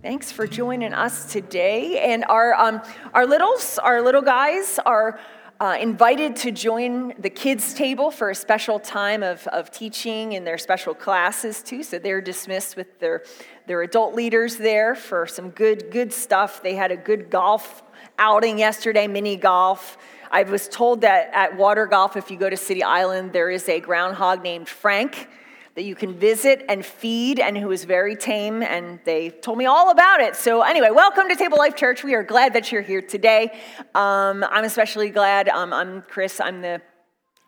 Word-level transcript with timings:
Thanks 0.00 0.30
for 0.30 0.46
joining 0.46 0.92
us 0.92 1.32
today. 1.32 1.98
And 1.98 2.24
our, 2.28 2.54
um, 2.54 2.80
our 3.14 3.26
littles, 3.26 3.80
our 3.80 4.00
little 4.00 4.22
guys 4.22 4.78
are 4.86 5.18
uh, 5.58 5.76
invited 5.80 6.36
to 6.36 6.52
join 6.52 7.14
the 7.18 7.30
kids' 7.30 7.74
table 7.74 8.12
for 8.12 8.30
a 8.30 8.34
special 8.36 8.78
time 8.78 9.24
of, 9.24 9.44
of 9.48 9.72
teaching 9.72 10.34
in 10.34 10.44
their 10.44 10.56
special 10.56 10.94
classes 10.94 11.64
too. 11.64 11.82
So 11.82 11.98
they're 11.98 12.20
dismissed 12.20 12.76
with 12.76 13.00
their, 13.00 13.24
their 13.66 13.82
adult 13.82 14.14
leaders 14.14 14.56
there 14.56 14.94
for 14.94 15.26
some 15.26 15.50
good, 15.50 15.90
good 15.90 16.12
stuff. 16.12 16.62
They 16.62 16.76
had 16.76 16.92
a 16.92 16.96
good 16.96 17.28
golf 17.28 17.82
outing 18.20 18.56
yesterday, 18.56 19.08
mini 19.08 19.34
golf. 19.34 19.98
I 20.30 20.44
was 20.44 20.68
told 20.68 21.00
that 21.00 21.30
at 21.34 21.56
water 21.56 21.86
golf, 21.86 22.16
if 22.16 22.30
you 22.30 22.36
go 22.36 22.48
to 22.48 22.56
City 22.56 22.84
Island, 22.84 23.32
there 23.32 23.50
is 23.50 23.68
a 23.68 23.80
groundhog 23.80 24.44
named 24.44 24.68
Frank 24.68 25.28
that 25.78 25.84
you 25.84 25.94
can 25.94 26.12
visit 26.12 26.64
and 26.68 26.84
feed 26.84 27.38
and 27.38 27.56
who 27.56 27.70
is 27.70 27.84
very 27.84 28.16
tame 28.16 28.64
and 28.64 28.98
they 29.04 29.30
told 29.30 29.56
me 29.56 29.64
all 29.64 29.92
about 29.92 30.20
it. 30.20 30.34
So 30.34 30.62
anyway 30.62 30.90
welcome 30.90 31.28
to 31.28 31.36
table 31.36 31.56
life 31.56 31.76
church. 31.76 32.02
We 32.02 32.16
are 32.16 32.24
glad 32.24 32.54
that 32.54 32.72
you're 32.72 32.82
here 32.82 33.00
today. 33.00 33.56
Um, 33.94 34.44
i'm 34.50 34.64
especially 34.64 35.10
glad 35.10 35.48
um, 35.48 35.72
i'm 35.72 36.02
chris 36.02 36.40
i'm 36.40 36.62
the 36.62 36.82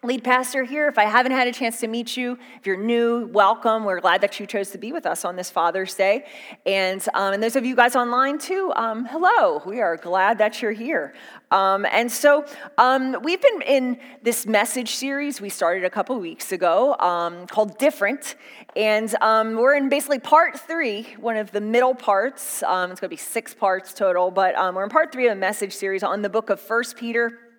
lead 0.02 0.24
pastor 0.24 0.64
here. 0.64 0.88
If 0.88 0.96
I 0.96 1.04
haven't 1.04 1.32
had 1.32 1.46
a 1.46 1.52
chance 1.52 1.78
to 1.80 1.86
meet 1.86 2.16
you, 2.16 2.38
if 2.58 2.66
you're 2.66 2.78
new, 2.78 3.26
welcome. 3.26 3.84
We're 3.84 4.00
glad 4.00 4.22
that 4.22 4.40
you 4.40 4.46
chose 4.46 4.70
to 4.70 4.78
be 4.78 4.92
with 4.92 5.04
us 5.04 5.26
on 5.26 5.36
this 5.36 5.50
Father's 5.50 5.92
Day. 5.94 6.24
And, 6.64 7.06
um, 7.12 7.34
and 7.34 7.42
those 7.42 7.54
of 7.54 7.66
you 7.66 7.76
guys 7.76 7.94
online 7.94 8.38
too, 8.38 8.72
um, 8.76 9.04
hello. 9.04 9.60
We 9.66 9.82
are 9.82 9.98
glad 9.98 10.38
that 10.38 10.62
you're 10.62 10.72
here. 10.72 11.12
Um, 11.50 11.84
and 11.84 12.10
so 12.10 12.46
um, 12.78 13.14
we've 13.22 13.42
been 13.42 13.60
in 13.60 13.98
this 14.22 14.46
message 14.46 14.92
series 14.92 15.38
we 15.38 15.50
started 15.50 15.84
a 15.84 15.90
couple 15.90 16.18
weeks 16.18 16.50
ago 16.50 16.96
um, 16.98 17.46
called 17.46 17.76
Different. 17.76 18.36
And 18.76 19.14
um, 19.20 19.56
we're 19.56 19.74
in 19.74 19.90
basically 19.90 20.20
part 20.20 20.58
three, 20.58 21.08
one 21.18 21.36
of 21.36 21.50
the 21.50 21.60
middle 21.60 21.94
parts. 21.94 22.62
it's 22.62 22.64
going 22.64 22.96
to 22.96 23.08
be 23.08 23.16
six 23.16 23.52
parts 23.52 23.92
total, 23.92 24.30
but 24.30 24.54
we're 24.74 24.84
in 24.84 24.88
part 24.88 25.12
three 25.12 25.26
of 25.26 25.32
a 25.32 25.36
message 25.38 25.74
series 25.74 26.02
on 26.02 26.22
the 26.22 26.30
book 26.30 26.48
of 26.48 26.58
First 26.58 26.96
Peter. 26.96 27.49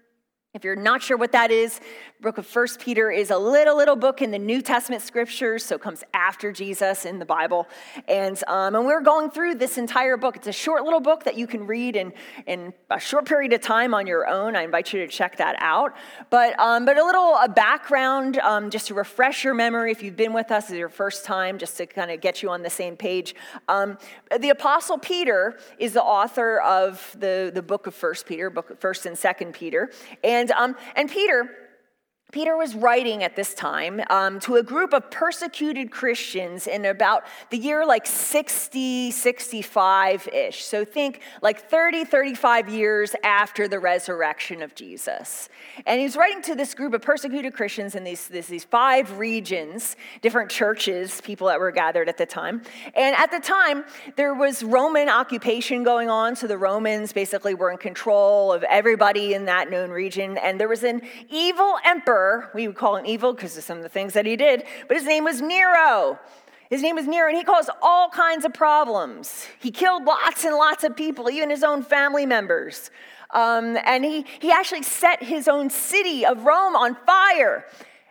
If 0.54 0.66
you're 0.66 0.76
not 0.76 1.02
sure 1.02 1.16
what 1.16 1.32
that 1.32 1.50
is, 1.50 1.80
book 2.20 2.38
of 2.38 2.46
First 2.46 2.82
Peter 2.82 3.10
is 3.10 3.32
a 3.32 3.38
little, 3.38 3.78
little 3.78 3.96
book 3.96 4.22
in 4.22 4.32
the 4.32 4.38
New 4.38 4.62
Testament 4.62 5.02
scriptures, 5.02 5.64
so 5.64 5.76
it 5.76 5.82
comes 5.82 6.04
after 6.14 6.52
Jesus 6.52 7.06
in 7.06 7.20
the 7.20 7.26
Bible. 7.26 7.70
And, 8.10 8.38
um, 8.50 8.76
and 8.76 8.86
we're 8.86 9.00
going 9.00 9.32
through 9.32 9.56
this 9.56 9.78
entire 9.78 10.18
book. 10.18 10.36
It's 10.36 10.48
a 10.48 10.52
short 10.52 10.84
little 10.84 11.00
book 11.00 11.24
that 11.24 11.38
you 11.38 11.48
can 11.48 11.66
read 11.66 11.96
in, 11.96 12.12
in 12.48 12.74
a 12.90 13.00
short 13.00 13.26
period 13.26 13.54
of 13.54 13.62
time 13.62 13.94
on 13.94 14.08
your 14.08 14.28
own. 14.28 14.58
I 14.58 14.64
invite 14.64 14.92
you 14.92 15.00
to 15.00 15.08
check 15.08 15.38
that 15.38 15.56
out. 15.60 15.96
But, 16.30 16.60
um, 16.60 16.84
but 16.84 16.98
a 16.98 17.06
little 17.06 17.38
a 17.38 17.48
background, 17.48 18.38
um, 18.40 18.70
just 18.70 18.88
to 18.88 18.94
refresh 18.94 19.46
your 19.46 19.54
memory 19.54 19.90
if 19.94 20.04
you've 20.04 20.18
been 20.18 20.34
with 20.34 20.52
us 20.52 20.70
as 20.70 20.76
your 20.76 20.90
first 20.90 21.24
time, 21.24 21.60
just 21.60 21.78
to 21.78 21.86
kind 21.86 22.12
of 22.12 22.20
get 22.20 22.44
you 22.44 22.50
on 22.50 22.62
the 22.62 22.70
same 22.70 22.98
page. 22.98 23.36
Um, 23.70 23.98
the 24.38 24.50
Apostle 24.50 24.98
Peter 24.98 25.58
is 25.80 25.94
the 25.94 26.04
author 26.04 26.60
of 26.60 27.16
the, 27.18 27.52
the 27.56 27.62
book 27.62 27.88
of 27.88 27.96
First 27.96 28.26
Peter, 28.26 28.50
book 28.50 28.82
First 28.82 29.06
and 29.06 29.18
Second 29.18 29.54
Peter. 29.54 29.90
And, 30.26 30.41
um, 30.50 30.76
and 30.96 31.12
Peter, 31.12 31.50
Peter 32.32 32.56
was 32.56 32.76
writing 32.76 33.24
at 33.24 33.36
this 33.36 33.54
time 33.54 34.02
um, 34.10 34.40
to 34.40 34.56
a 34.56 34.64
group 34.64 34.94
of 34.94 35.12
persecuted 35.12 35.92
Christians 35.92 36.66
in 36.66 36.86
about 36.86 37.24
the 37.50 37.58
year 37.58 37.86
like 37.86 38.06
60, 38.06 39.12
65 39.12 40.28
ish. 40.30 40.64
So 40.64 40.86
think 40.86 41.22
like 41.42 41.70
30, 41.70 42.06
35 42.06 42.70
years 42.70 43.16
after 43.24 43.68
the 43.68 43.80
resurrection 43.80 44.62
of 44.62 44.74
Jesus. 44.76 45.50
And 45.86 46.00
he 46.00 46.06
was 46.06 46.16
writing 46.16 46.42
to 46.44 46.56
this 46.56 46.74
group 46.74 46.94
of 46.94 47.02
persecuted 47.02 47.54
Christians 47.54 47.96
in 47.96 48.06
these, 48.06 48.30
these 48.30 48.64
five 48.64 49.18
regions, 49.18 49.98
different 50.22 50.50
churches, 50.50 51.20
people 51.22 51.48
that 51.48 51.60
were 51.60 51.72
gathered 51.72 52.08
at 52.08 52.18
the 52.18 52.26
time. 52.26 52.62
And 52.96 53.14
at 53.18 53.32
the 53.32 53.40
time, 53.40 53.84
there 54.16 54.34
was 54.34 54.64
Roman 54.64 55.10
occupation 55.10 55.84
going 55.84 56.10
on. 56.10 56.38
So 56.38 56.48
the 56.48 56.58
Romans 56.58 57.12
basically 57.12 57.56
were 57.56 57.72
in 57.72 57.78
control 57.78 58.54
of 58.54 58.64
everybody 58.64 59.34
in 59.34 59.46
that 59.46 59.70
known 59.70 59.90
region. 59.90 60.38
And 60.38 60.58
there 60.58 60.70
was 60.70 60.84
an 60.84 61.02
evil 61.30 61.76
emperor 61.84 62.21
emperor. 62.22 62.50
We 62.54 62.68
would 62.68 62.78
call 62.78 62.98
him 62.98 63.06
evil 63.06 63.34
because 63.34 63.58
of 63.58 63.64
some 63.64 63.78
of 63.78 63.84
the 63.84 63.90
things 63.90 64.14
that 64.14 64.26
he 64.26 64.36
did, 64.36 64.64
but 64.88 64.98
his 64.98 65.06
name 65.06 65.24
was 65.24 65.42
Nero. 65.42 66.20
His 66.70 66.82
name 66.82 66.96
was 66.96 67.06
Nero, 67.06 67.28
and 67.28 67.38
he 67.38 67.44
caused 67.44 67.70
all 67.82 68.10
kinds 68.10 68.46
of 68.46 68.54
problems. 68.54 69.46
He 69.60 69.72
killed 69.72 70.06
lots 70.06 70.46
and 70.46 70.56
lots 70.56 70.84
of 70.84 70.96
people, 70.96 71.30
even 71.30 71.50
his 71.50 71.64
own 71.64 71.84
family 71.84 72.26
members. 72.26 72.92
Um, 73.32 73.78
and 73.86 74.06
he, 74.06 74.26
he 74.40 74.52
actually 74.52 74.84
set 74.84 75.24
his 75.24 75.48
own 75.48 75.70
city 75.70 76.26
of 76.26 76.46
Rome 76.46 76.76
on 76.76 76.96
fire. 77.06 77.66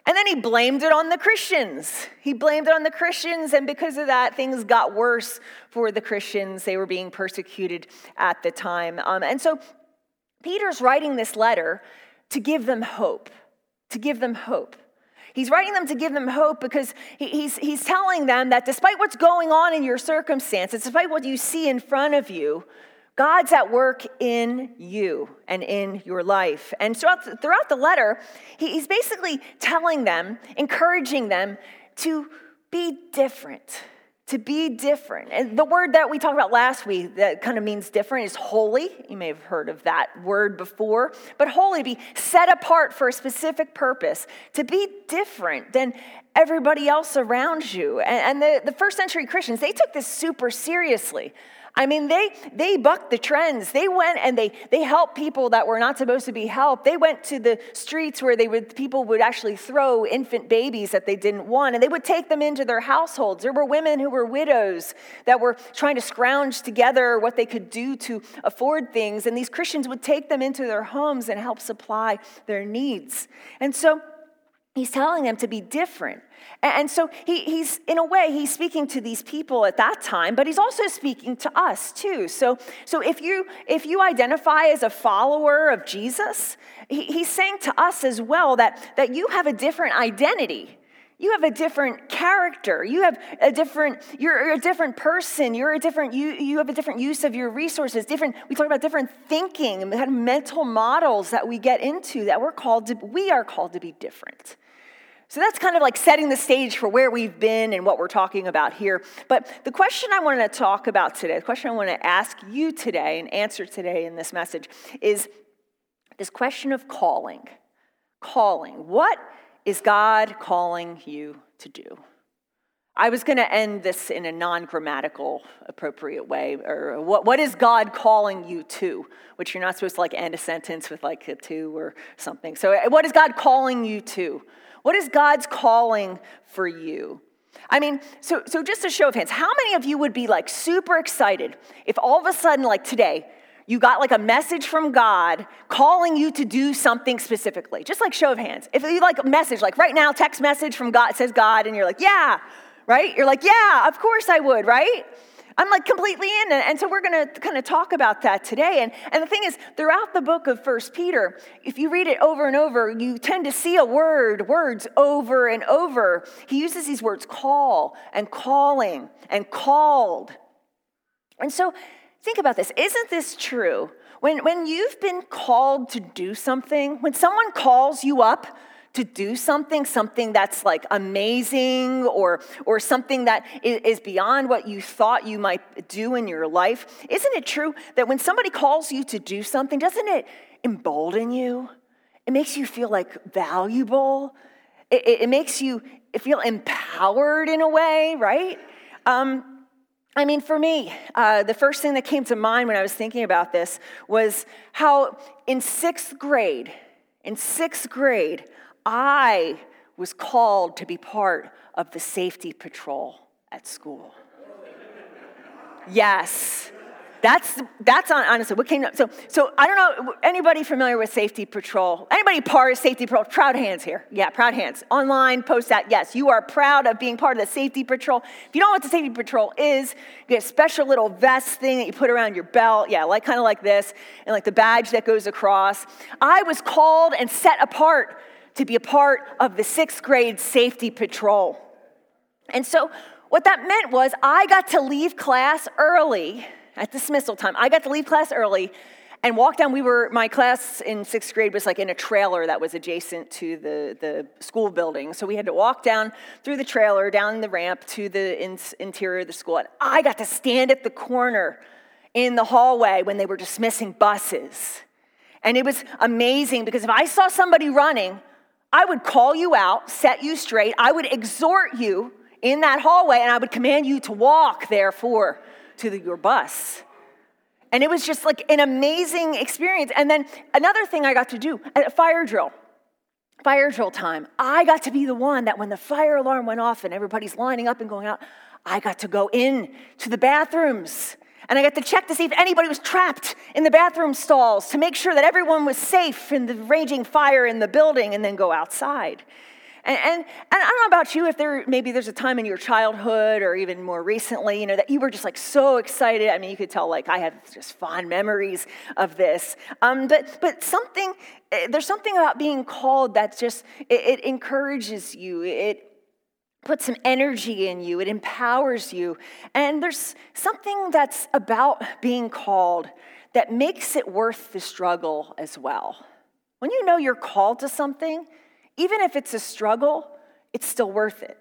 And 0.07 0.17
then 0.17 0.27
he 0.27 0.35
blamed 0.35 0.83
it 0.83 0.93
on 0.93 1.09
the 1.09 1.19
Christians. 1.19 2.07
He 2.21 2.33
blamed 2.33 2.67
it 2.67 2.75
on 2.75 2.83
the 2.83 2.91
Christians, 2.91 3.55
and 3.55 3.67
because 3.67 3.97
of 3.97 4.09
that, 4.09 4.35
things 4.35 4.65
got 4.65 4.95
worse 4.95 5.41
for 5.71 5.93
the 5.93 6.01
Christians. 6.01 6.65
They 6.65 6.77
were 6.77 6.87
being 6.87 7.11
persecuted 7.11 7.87
at 8.17 8.43
the 8.43 8.51
time. 8.51 8.99
Um, 8.99 9.23
and 9.23 9.41
so 9.41 9.59
Peter's 10.43 10.81
writing 10.81 11.17
this 11.17 11.37
letter 11.37 11.83
to 12.31 12.41
give 12.41 12.67
them 12.67 12.83
hope 12.83 13.31
to 13.91 13.99
give 13.99 14.21
them 14.21 14.35
hope. 14.35 14.77
He's 15.33 15.51
writing 15.51 15.75
them 15.75 15.87
to 15.87 15.95
give 15.95 16.13
them 16.13 16.27
hope 16.27 16.61
because 16.61 16.93
he's, 17.19 17.57
he's 17.59 17.85
telling 17.85 18.27
them 18.27 18.51
that 18.51 18.65
despite 18.65 18.99
what's 18.99 19.17
going 19.17 19.53
on 19.53 19.75
in 19.75 19.85
your 19.85 19.99
circumstances, 19.99 20.83
despite 20.83 21.09
what 21.09 21.25
you 21.25 21.37
see 21.37 21.69
in 21.69 21.79
front 21.79 22.15
of 22.15 22.31
you, 22.31 22.65
God's 23.17 23.53
at 23.53 23.71
work 23.71 24.07
in 24.19 24.71
you 24.79 25.29
and 25.47 25.63
in 25.63 26.03
your 26.05 26.25
life. 26.25 26.73
And 26.81 26.97
throughout 26.97 27.43
throughout 27.43 27.69
the 27.69 27.77
letter, 27.77 28.19
he's 28.57 28.87
basically 28.87 29.41
telling 29.59 30.05
them, 30.05 30.39
encouraging 30.57 31.29
them 31.29 31.59
to 31.97 32.29
be 32.71 32.99
different 33.13 33.83
to 34.31 34.39
be 34.39 34.69
different. 34.69 35.31
And 35.33 35.59
the 35.59 35.65
word 35.65 35.95
that 35.95 36.09
we 36.09 36.21
talked 36.21 36.35
about 36.35 36.53
last 36.53 36.87
week 36.87 37.17
that 37.17 37.43
kind 37.43 37.59
of 37.59 37.65
means 37.65 37.91
different 37.91 38.27
is 38.27 38.37
holy. 38.37 38.89
You 39.09 39.17
may 39.17 39.27
have 39.27 39.43
heard 39.43 39.69
of 39.69 39.83
that 39.83 40.09
word 40.23 40.57
before. 40.57 41.13
But 41.37 41.49
holy, 41.49 41.81
to 41.81 41.85
be 41.85 41.99
set 42.15 42.49
apart 42.49 42.95
for 42.95 43.09
a 43.09 43.13
specific 43.13 43.75
purpose, 43.75 44.29
to 44.53 44.63
be 44.63 44.87
different 45.09 45.73
than 45.73 45.95
everybody 46.35 46.89
else 46.89 47.17
around 47.17 47.73
you. 47.73 48.01
And, 48.01 48.41
the, 48.41 48.63
the 48.65 48.73
first 48.73 48.97
century 48.97 49.27
Christians, 49.27 49.61
they 49.61 49.73
took 49.73 49.93
this 49.93 50.07
super 50.07 50.51
seriously. 50.51 51.33
I 51.77 51.87
mean, 51.87 52.09
they, 52.09 52.31
they 52.53 52.77
bucked 52.77 53.11
the 53.11 53.19
trends. 53.19 53.71
They 53.71 53.87
went 53.87 54.19
and 54.19 54.37
they, 54.37 54.53
they 54.71 54.83
helped 54.83 55.15
people 55.15 55.51
that 55.51 55.67
were 55.67 55.79
not 55.79 55.99
supposed 55.99 56.27
to 56.27 56.33
be 56.33 56.47
helped. 56.47 56.85
They 56.85 56.97
went 56.97 57.23
to 57.25 57.39
the 57.39 57.61
streets 57.75 58.21
where 58.21 58.37
they 58.37 58.49
would, 58.49 58.75
people 58.75 59.05
would 59.05 59.21
actually 59.21 59.55
throw 59.55 60.05
infant 60.05 60.49
babies 60.49 60.91
that 60.91 61.07
they 61.07 61.15
didn't 61.15 61.47
want, 61.47 61.75
and 61.75 61.83
they 61.83 61.89
would 61.89 62.05
take 62.05 62.29
them 62.29 62.43
into 62.43 62.65
their 62.65 62.81
households. 62.81 63.43
There 63.43 63.53
were 63.53 63.65
women 63.65 64.01
who 64.01 64.11
were 64.11 64.25
widows 64.25 64.95
that 65.27 65.39
were 65.39 65.57
trying 65.73 65.95
to 65.95 66.01
scrounge 66.01 66.63
together 66.63 67.19
what 67.21 67.37
they 67.37 67.47
could 67.47 67.71
do 67.71 67.95
to 67.97 68.21
afford 68.43 68.93
things, 68.93 69.27
and 69.27 69.37
these 69.37 69.49
Christians 69.49 69.87
would 69.87 70.03
take 70.03 70.29
them 70.29 70.43
into 70.43 70.63
their 70.63 70.83
homes 70.83 71.29
and 71.29 71.39
help 71.39 71.61
supply 71.61 72.19
their 72.47 72.65
needs. 72.65 73.29
And 73.61 73.75
so 73.75 74.01
he's 74.81 74.91
telling 74.91 75.25
them 75.25 75.37
to 75.37 75.47
be 75.47 75.61
different. 75.61 76.23
And 76.63 76.91
so 76.91 77.09
he, 77.27 77.41
he's, 77.45 77.81
in 77.87 77.99
a 77.99 78.05
way, 78.05 78.33
he's 78.33 78.53
speaking 78.53 78.87
to 78.89 79.01
these 79.01 79.23
people 79.23 79.65
at 79.65 79.77
that 79.79 80.03
time, 80.03 80.35
but 80.35 80.47
he's 80.47 80.59
also 80.59 80.87
speaking 80.89 81.37
to 81.37 81.59
us 81.59 81.93
too. 81.93 82.29
So, 82.29 82.59
so 82.85 83.01
if, 83.01 83.21
you, 83.21 83.47
if 83.67 83.87
you 83.87 84.03
identify 84.03 84.65
as 84.65 84.83
a 84.83 84.91
follower 84.91 85.71
of 85.71 85.87
Jesus, 85.87 86.57
he, 86.89 87.05
he's 87.05 87.29
saying 87.29 87.59
to 87.63 87.81
us 87.81 88.05
as 88.05 88.21
well 88.21 88.57
that, 88.57 88.93
that 88.97 89.15
you 89.15 89.29
have 89.29 89.47
a 89.47 89.53
different 89.53 89.97
identity. 89.97 90.77
You 91.19 91.33
have 91.33 91.45
a 91.45 91.51
different 91.51 92.09
character. 92.09 92.83
You 92.83 93.03
have 93.03 93.19
a 93.43 93.53
different, 93.53 94.03
you're 94.19 94.53
a 94.53 94.59
different 94.59 94.97
person. 94.97 95.55
You're 95.55 95.75
a 95.75 95.79
different, 95.79 96.15
you, 96.15 96.33
you 96.33 96.57
have 96.59 96.71
a 96.71 96.73
different 96.73 97.01
use 97.01 97.25
of 97.25 97.35
your 97.35 97.51
resources. 97.51 98.07
Different, 98.07 98.37
we 98.49 98.55
talk 98.57 98.65
about 98.65 98.81
different 98.81 99.11
thinking 99.29 99.83
and 99.83 99.93
kind 99.93 100.05
of 100.05 100.15
mental 100.15 100.65
models 100.65 101.31
that 101.31 101.47
we 101.47 101.59
get 101.59 101.83
into 101.83 102.25
that 102.25 102.41
we're 102.41 102.53
called 102.53 102.87
to, 102.87 102.95
we 102.95 103.31
are 103.31 103.45
called 103.45 103.75
to 103.75 103.81
be 103.81 103.93
different. 103.93 104.57
So 105.31 105.39
that's 105.39 105.61
kind 105.61 105.77
of 105.77 105.81
like 105.81 105.97
setting 105.97 106.29
the 106.29 106.37
stage 106.37 106.79
for 106.79 106.89
where 106.89 107.09
we've 107.09 107.39
been 107.39 107.73
and 107.73 107.87
what 107.87 107.99
we're 107.99 108.09
talking 108.09 108.49
about 108.49 108.75
here. 108.75 109.01
But 109.29 109.61
the 109.63 109.71
question 109.71 110.09
I 110.13 110.19
wanted 110.19 110.53
to 110.53 110.59
talk 110.59 110.89
about 110.89 111.15
today, 111.15 111.37
the 111.37 111.45
question 111.45 111.71
I 111.71 111.75
want 111.75 111.89
to 111.89 112.05
ask 112.05 112.37
you 112.51 112.73
today 112.73 113.21
and 113.21 113.33
answer 113.33 113.65
today 113.65 114.07
in 114.07 114.17
this 114.17 114.33
message 114.33 114.69
is 115.01 115.29
this 116.19 116.31
question 116.31 116.73
of 116.73 116.89
calling. 116.89 117.43
Calling. 118.21 118.89
What 118.89 119.21
is 119.65 119.81
God 119.81 120.35
calling 120.41 121.01
you 121.07 121.37
to 121.59 121.69
do? 121.69 121.97
I 122.97 123.09
was 123.09 123.23
going 123.23 123.37
to 123.37 123.55
end 123.55 123.85
this 123.85 124.11
in 124.11 124.27
a 124.27 124.33
non 124.33 124.65
grammatical, 124.65 125.43
appropriate 125.67 126.27
way. 126.27 126.57
Or 126.57 127.01
what, 127.01 127.25
what 127.25 127.39
is 127.39 127.55
God 127.55 127.93
calling 127.93 128.49
you 128.49 128.65
to? 128.65 129.07
Which 129.37 129.55
you're 129.55 129.63
not 129.63 129.77
supposed 129.77 129.95
to 129.95 130.01
like 130.01 130.13
end 130.13 130.35
a 130.35 130.39
sentence 130.39 130.91
with 130.91 131.05
like 131.05 131.29
a 131.29 131.37
to 131.37 131.77
or 131.77 131.95
something. 132.17 132.57
So, 132.57 132.73
eh, 132.73 132.89
what 132.89 133.05
is 133.05 133.13
God 133.13 133.37
calling 133.37 133.85
you 133.85 134.01
to? 134.01 134.43
What 134.83 134.95
is 134.95 135.09
God's 135.09 135.47
calling 135.47 136.19
for 136.45 136.67
you? 136.67 137.21
I 137.69 137.81
mean, 137.81 138.01
so, 138.21 138.43
so 138.47 138.63
just 138.63 138.85
a 138.85 138.91
show 138.91 139.09
of 139.09 139.15
hands, 139.15 139.31
how 139.31 139.51
many 139.57 139.75
of 139.75 139.85
you 139.85 139.99
would 139.99 140.13
be 140.13 140.27
like 140.27 140.49
super 140.49 140.99
excited 140.99 141.57
if 141.87 141.99
all 141.99 142.21
of 142.21 142.27
a 142.27 142.33
sudden, 142.33 142.65
like 142.65 142.85
today, 142.85 143.27
you 143.67 143.79
got 143.79 144.01
like 144.01 144.11
a 144.11 144.19
message 144.19 144.67
from 144.67 144.91
God 144.91 145.47
calling 145.69 146.17
you 146.17 146.33
to 146.33 146.45
do 146.45 146.75
something 146.75 147.19
specifically? 147.19 147.85
Just 147.85 148.01
like 148.01 148.13
show 148.13 148.33
of 148.33 148.39
hands. 148.39 148.69
If 148.73 148.83
you 148.83 149.01
like 149.01 149.19
a 149.19 149.27
message, 149.27 149.63
like 149.63 149.79
right 149.79 149.95
now, 149.95 150.11
text 150.13 150.41
message 150.41 150.77
from 150.77 150.91
God 150.91 151.15
says 151.15 151.31
God, 151.33 151.67
and 151.67 151.77
you're 151.77 151.85
like, 151.85 152.01
yeah, 152.01 152.39
right? 152.87 153.17
You're 153.17 153.27
like, 153.27 153.45
yeah, 153.45 153.87
of 153.87 153.99
course 154.01 154.29
I 154.29 154.41
would, 154.41 154.67
right? 154.67 155.05
I'm 155.61 155.69
like 155.69 155.85
completely 155.85 156.29
in. 156.29 156.53
And 156.53 156.81
so 156.81 156.89
we're 156.89 157.03
going 157.03 157.29
to 157.29 157.39
kind 157.39 157.59
of 157.59 157.65
talk 157.65 157.93
about 157.93 158.23
that 158.23 158.45
today. 158.45 158.79
And, 158.81 158.93
and 159.13 159.23
the 159.23 159.27
thing 159.27 159.43
is, 159.45 159.59
throughout 159.77 160.15
the 160.15 160.23
book 160.23 160.47
of 160.47 160.65
First 160.65 160.95
Peter, 160.95 161.39
if 161.63 161.79
you 161.79 161.91
read 161.91 162.07
it 162.07 162.19
over 162.23 162.47
and 162.47 162.57
over, 162.57 162.91
you 162.91 163.19
tend 163.19 163.45
to 163.45 163.53
see 163.53 163.77
a 163.77 163.85
word, 163.85 164.49
words 164.49 164.87
over 164.97 165.49
and 165.49 165.63
over. 165.65 166.25
He 166.47 166.61
uses 166.61 166.87
these 166.87 167.03
words 167.03 167.27
call 167.27 167.95
and 168.15 168.31
calling 168.31 169.11
and 169.29 169.51
called. 169.51 170.33
And 171.39 171.53
so 171.53 171.75
think 172.23 172.39
about 172.39 172.57
this. 172.57 172.73
Isn't 172.75 173.11
this 173.11 173.37
true? 173.37 173.91
When, 174.21 174.39
when 174.39 174.67
you've 174.67 174.99
been 174.99 175.21
called 175.29 175.91
to 175.91 176.01
do 176.01 176.35
something, 176.35 177.03
when 177.03 177.13
someone 177.13 177.53
calls 177.53 178.03
you 178.03 178.23
up 178.23 178.47
to 178.93 179.05
do 179.05 179.37
something, 179.37 179.85
something 179.85 180.33
that's 180.33 180.65
like 180.65 180.85
amazing 180.91 182.07
or, 182.07 182.41
or 182.67 182.81
something 182.81 183.27
that 183.27 183.47
is 183.63 184.01
beyond 184.01 184.49
what 184.49 184.67
you 184.67 184.83
thought 184.83 185.27
you 185.27 185.39
might 185.39 185.89
do 185.89 186.17
in 186.17 186.27
your 186.27 186.49
life. 186.49 186.87
Isn't 187.09 187.35
it 187.35 187.47
true 187.47 187.75
that 187.95 188.09
when 188.09 188.19
somebody 188.19 188.51
calls 188.51 188.91
you 188.91 189.05
to 189.05 189.19
do 189.19 189.43
something, 189.43 189.79
doesn't 189.79 190.09
it 190.09 190.27
embolden 190.65 191.31
you? 191.31 191.69
It 192.27 192.33
makes 192.33 192.57
you 192.57 192.67
feel 192.67 192.89
like 192.89 193.33
valuable. 193.33 194.35
It, 194.91 195.07
it, 195.07 195.21
it 195.23 195.29
makes 195.29 195.63
you 195.63 195.83
feel 196.19 196.41
empowered 196.41 197.49
in 197.49 197.61
a 197.61 197.69
way, 197.69 198.17
right? 198.19 198.59
Um, 199.07 199.45
I 200.17 200.25
mean, 200.25 200.41
for 200.41 200.59
me, 200.59 200.93
uh, 201.15 201.45
the 201.45 201.55
first 201.55 201.81
thing 201.81 201.95
that 201.95 202.05
came 202.05 202.25
to 202.25 202.37
mind 202.37 202.67
when 202.67 202.77
I 202.77 202.83
was 202.83 202.93
thinking 202.93 203.23
about 203.23 203.53
this 203.53 203.79
was 204.09 204.45
how 204.73 205.17
in 205.47 205.61
sixth 205.61 206.19
grade, 206.19 206.73
in 207.23 207.37
sixth 207.37 207.89
grade, 207.89 208.45
I 208.85 209.61
was 209.97 210.13
called 210.13 210.77
to 210.79 210.87
be 210.87 210.97
part 210.97 211.51
of 211.75 211.91
the 211.91 212.01
safety 212.01 212.53
patrol 212.53 213.29
at 213.53 213.67
school. 213.67 214.15
Yes. 215.91 216.73
That's 217.23 217.61
that's 217.81 218.11
on 218.11 218.25
honestly 218.25 218.57
what 218.57 218.67
came 218.67 218.85
up. 218.85 218.97
So 218.97 219.11
so 219.29 219.53
I 219.59 219.67
don't 219.67 219.77
know 219.77 220.15
anybody 220.23 220.63
familiar 220.63 220.97
with 220.97 221.13
Safety 221.13 221.45
Patrol? 221.45 222.07
Anybody 222.11 222.41
part 222.41 222.73
of 222.73 222.79
Safety 222.79 223.05
Patrol? 223.07 223.25
Proud 223.25 223.57
hands 223.57 223.85
here. 223.85 224.07
Yeah, 224.11 224.31
proud 224.31 224.55
hands. 224.55 224.85
Online, 224.91 225.43
post 225.43 225.69
that. 225.69 225.91
Yes, 225.91 226.15
you 226.15 226.31
are 226.31 226.41
proud 226.41 226.87
of 226.87 226.99
being 226.99 227.17
part 227.17 227.37
of 227.37 227.47
the 227.47 227.53
Safety 227.53 227.85
Patrol. 227.85 228.23
If 228.25 228.55
you 228.55 228.61
don't 228.61 228.71
know 228.71 228.75
what 228.75 228.83
the 228.83 228.89
Safety 228.89 229.11
Patrol 229.11 229.53
is, 229.59 229.93
you 229.93 230.37
get 230.37 230.43
a 230.43 230.47
special 230.47 230.87
little 230.87 231.11
vest 231.11 231.61
thing 231.61 231.79
that 231.79 231.87
you 231.87 231.93
put 231.93 232.09
around 232.09 232.35
your 232.35 232.45
belt. 232.45 232.89
Yeah, 232.89 233.05
like 233.05 233.25
kind 233.25 233.39
of 233.39 233.45
like 233.45 233.63
this, 233.63 233.93
and 234.25 234.33
like 234.33 234.45
the 234.45 234.53
badge 234.53 234.91
that 234.91 235.05
goes 235.05 235.27
across. 235.27 235.85
I 236.23 236.43
was 236.45 236.63
called 236.63 237.13
and 237.19 237.31
set 237.31 237.63
apart 237.63 238.17
to 238.55 238.65
be 238.65 238.75
a 238.75 238.81
part 238.81 239.21
of 239.39 239.57
the 239.57 239.65
sixth 239.65 240.03
grade 240.03 240.41
safety 240.41 240.91
patrol. 240.91 241.59
And 242.49 242.67
so, 242.67 242.91
what 243.29 243.45
that 243.45 243.67
meant 243.67 243.93
was 243.93 244.13
I 244.23 244.47
got 244.47 244.69
to 244.69 244.81
leave 244.81 245.17
class 245.17 245.69
early 245.79 246.47
at 246.77 246.91
dismissal 246.91 247.37
time. 247.37 247.55
I 247.57 247.69
got 247.69 247.85
to 247.85 247.89
leave 247.89 248.07
class 248.07 248.33
early 248.33 248.73
and 249.23 249.37
walk 249.37 249.57
down. 249.57 249.73
We 249.73 249.83
were, 249.83 250.09
my 250.13 250.29
class 250.29 250.81
in 250.81 251.05
sixth 251.05 251.35
grade 251.35 251.53
was 251.53 251.67
like 251.67 251.79
in 251.79 251.91
a 251.91 251.95
trailer 251.95 252.47
that 252.47 252.61
was 252.61 252.75
adjacent 252.75 253.31
to 253.33 253.57
the, 253.59 253.97
the 254.01 254.27
school 254.43 254.71
building. 254.71 255.13
So 255.13 255.27
we 255.27 255.37
had 255.37 255.47
to 255.47 255.53
walk 255.53 255.83
down 255.83 256.13
through 256.43 256.57
the 256.57 256.65
trailer, 256.65 257.11
down 257.11 257.41
the 257.41 257.49
ramp 257.49 257.85
to 257.89 258.09
the 258.09 258.43
in, 258.43 258.59
interior 258.79 259.21
of 259.21 259.27
the 259.27 259.33
school. 259.33 259.59
And 259.59 259.69
I 259.81 260.03
got 260.03 260.19
to 260.19 260.25
stand 260.25 260.71
at 260.71 260.83
the 260.83 260.91
corner 260.91 261.61
in 262.15 262.35
the 262.35 262.45
hallway 262.45 263.03
when 263.03 263.19
they 263.19 263.27
were 263.27 263.37
dismissing 263.37 263.93
buses. 263.93 264.81
And 265.43 265.57
it 265.57 265.65
was 265.65 265.85
amazing 266.01 266.65
because 266.65 266.85
if 266.85 266.91
I 266.91 267.05
saw 267.05 267.29
somebody 267.29 267.69
running, 267.69 268.21
I 268.73 268.85
would 268.85 269.03
call 269.03 269.35
you 269.35 269.55
out, 269.55 269.91
set 269.91 270.23
you 270.23 270.37
straight. 270.37 270.75
I 270.79 270.93
would 270.93 271.07
exhort 271.13 271.75
you 271.75 272.13
in 272.41 272.61
that 272.61 272.81
hallway, 272.81 273.19
and 273.19 273.31
I 273.31 273.39
would 273.39 273.51
command 273.51 273.87
you 273.87 274.01
to 274.01 274.13
walk, 274.13 274.69
therefore, 274.69 275.41
to 275.79 275.91
the, 275.91 275.99
your 275.99 276.17
bus. 276.17 276.83
And 277.73 277.83
it 277.83 277.91
was 277.91 278.07
just 278.07 278.25
like 278.25 278.45
an 278.49 278.61
amazing 278.61 279.35
experience. 279.35 279.93
And 279.97 280.11
then 280.11 280.27
another 280.55 280.87
thing 280.87 281.05
I 281.05 281.15
got 281.15 281.29
to 281.31 281.39
do 281.39 281.61
a 281.77 281.91
fire 281.91 282.25
drill, 282.25 282.53
fire 283.45 283.71
drill 283.71 283.91
time, 283.91 284.27
I 284.39 284.65
got 284.65 284.83
to 284.85 284.91
be 284.91 285.05
the 285.05 285.15
one 285.15 285.45
that 285.45 285.59
when 285.59 285.69
the 285.69 285.77
fire 285.77 286.17
alarm 286.17 286.47
went 286.47 286.61
off 286.61 286.85
and 286.85 286.95
everybody's 286.95 287.37
lining 287.37 287.69
up 287.69 287.81
and 287.81 287.89
going 287.89 288.07
out, 288.07 288.21
I 288.65 288.81
got 288.81 288.99
to 289.01 289.09
go 289.09 289.31
in 289.33 289.73
to 289.99 290.09
the 290.09 290.19
bathrooms 290.19 291.17
and 291.51 291.59
I 291.59 291.63
got 291.63 291.75
to 291.75 291.81
check 291.83 292.07
to 292.07 292.15
see 292.15 292.25
if 292.25 292.33
anybody 292.33 292.69
was 292.69 292.79
trapped 292.79 293.35
in 293.57 293.65
the 293.65 293.73
bathroom 293.73 294.15
stalls 294.15 294.69
to 294.71 294.79
make 294.79 294.95
sure 294.95 295.15
that 295.15 295.25
everyone 295.25 295.65
was 295.65 295.77
safe 295.77 296.31
in 296.31 296.47
the 296.47 296.55
raging 296.55 297.03
fire 297.03 297.45
in 297.45 297.59
the 297.59 297.67
building 297.67 298.15
and 298.15 298.25
then 298.25 298.37
go 298.37 298.53
outside. 298.53 299.25
And, 299.83 299.99
and, 299.99 300.21
and, 300.21 300.27
I 300.53 300.59
don't 300.59 300.91
know 300.91 300.97
about 300.97 301.15
you 301.15 301.27
if 301.27 301.37
there 301.37 301.65
maybe 301.67 301.91
there's 301.91 302.07
a 302.07 302.13
time 302.13 302.39
in 302.39 302.45
your 302.45 302.59
childhood 302.59 303.43
or 303.43 303.57
even 303.57 303.83
more 303.83 304.03
recently, 304.03 304.61
you 304.61 304.67
know, 304.67 304.77
that 304.77 304.91
you 304.91 305.01
were 305.01 305.11
just 305.11 305.25
like 305.25 305.39
so 305.39 305.79
excited. 305.79 306.29
I 306.29 306.39
mean, 306.39 306.51
you 306.51 306.57
could 306.57 306.71
tell 306.71 306.89
like 306.89 307.09
I 307.09 307.19
have 307.19 307.35
just 307.53 307.73
fond 307.79 308.09
memories 308.09 308.67
of 308.97 309.17
this. 309.17 309.57
Um, 309.83 310.07
but 310.07 310.39
but 310.41 310.63
something 310.63 311.15
eh, 311.51 311.67
there's 311.69 311.87
something 311.87 312.17
about 312.17 312.39
being 312.39 312.63
called 312.63 313.15
that 313.15 313.39
just 313.39 313.65
it, 313.89 314.01
it 314.01 314.25
encourages 314.25 315.15
you. 315.15 315.43
It 315.43 315.90
puts 316.65 316.85
some 316.85 316.97
energy 317.05 317.69
in 317.69 317.81
you, 317.81 318.01
it 318.01 318.09
empowers 318.09 318.93
you. 318.93 319.17
And 319.55 319.83
there's 319.83 320.15
something 320.35 320.91
that's 320.91 321.29
about 321.33 321.83
being 322.01 322.29
called 322.29 322.89
that 323.33 323.53
makes 323.53 323.97
it 323.97 324.11
worth 324.11 324.53
the 324.53 324.61
struggle 324.61 325.35
as 325.39 325.57
well. 325.57 325.97
When 326.59 326.71
you 326.71 326.85
know 326.85 326.97
you're 326.97 327.15
called 327.15 327.61
to 327.61 327.69
something, 327.69 328.27
even 328.77 329.01
if 329.01 329.17
it's 329.17 329.35
a 329.35 329.39
struggle, 329.39 330.07
it's 330.53 330.67
still 330.67 330.91
worth 330.91 331.23
it. 331.23 331.39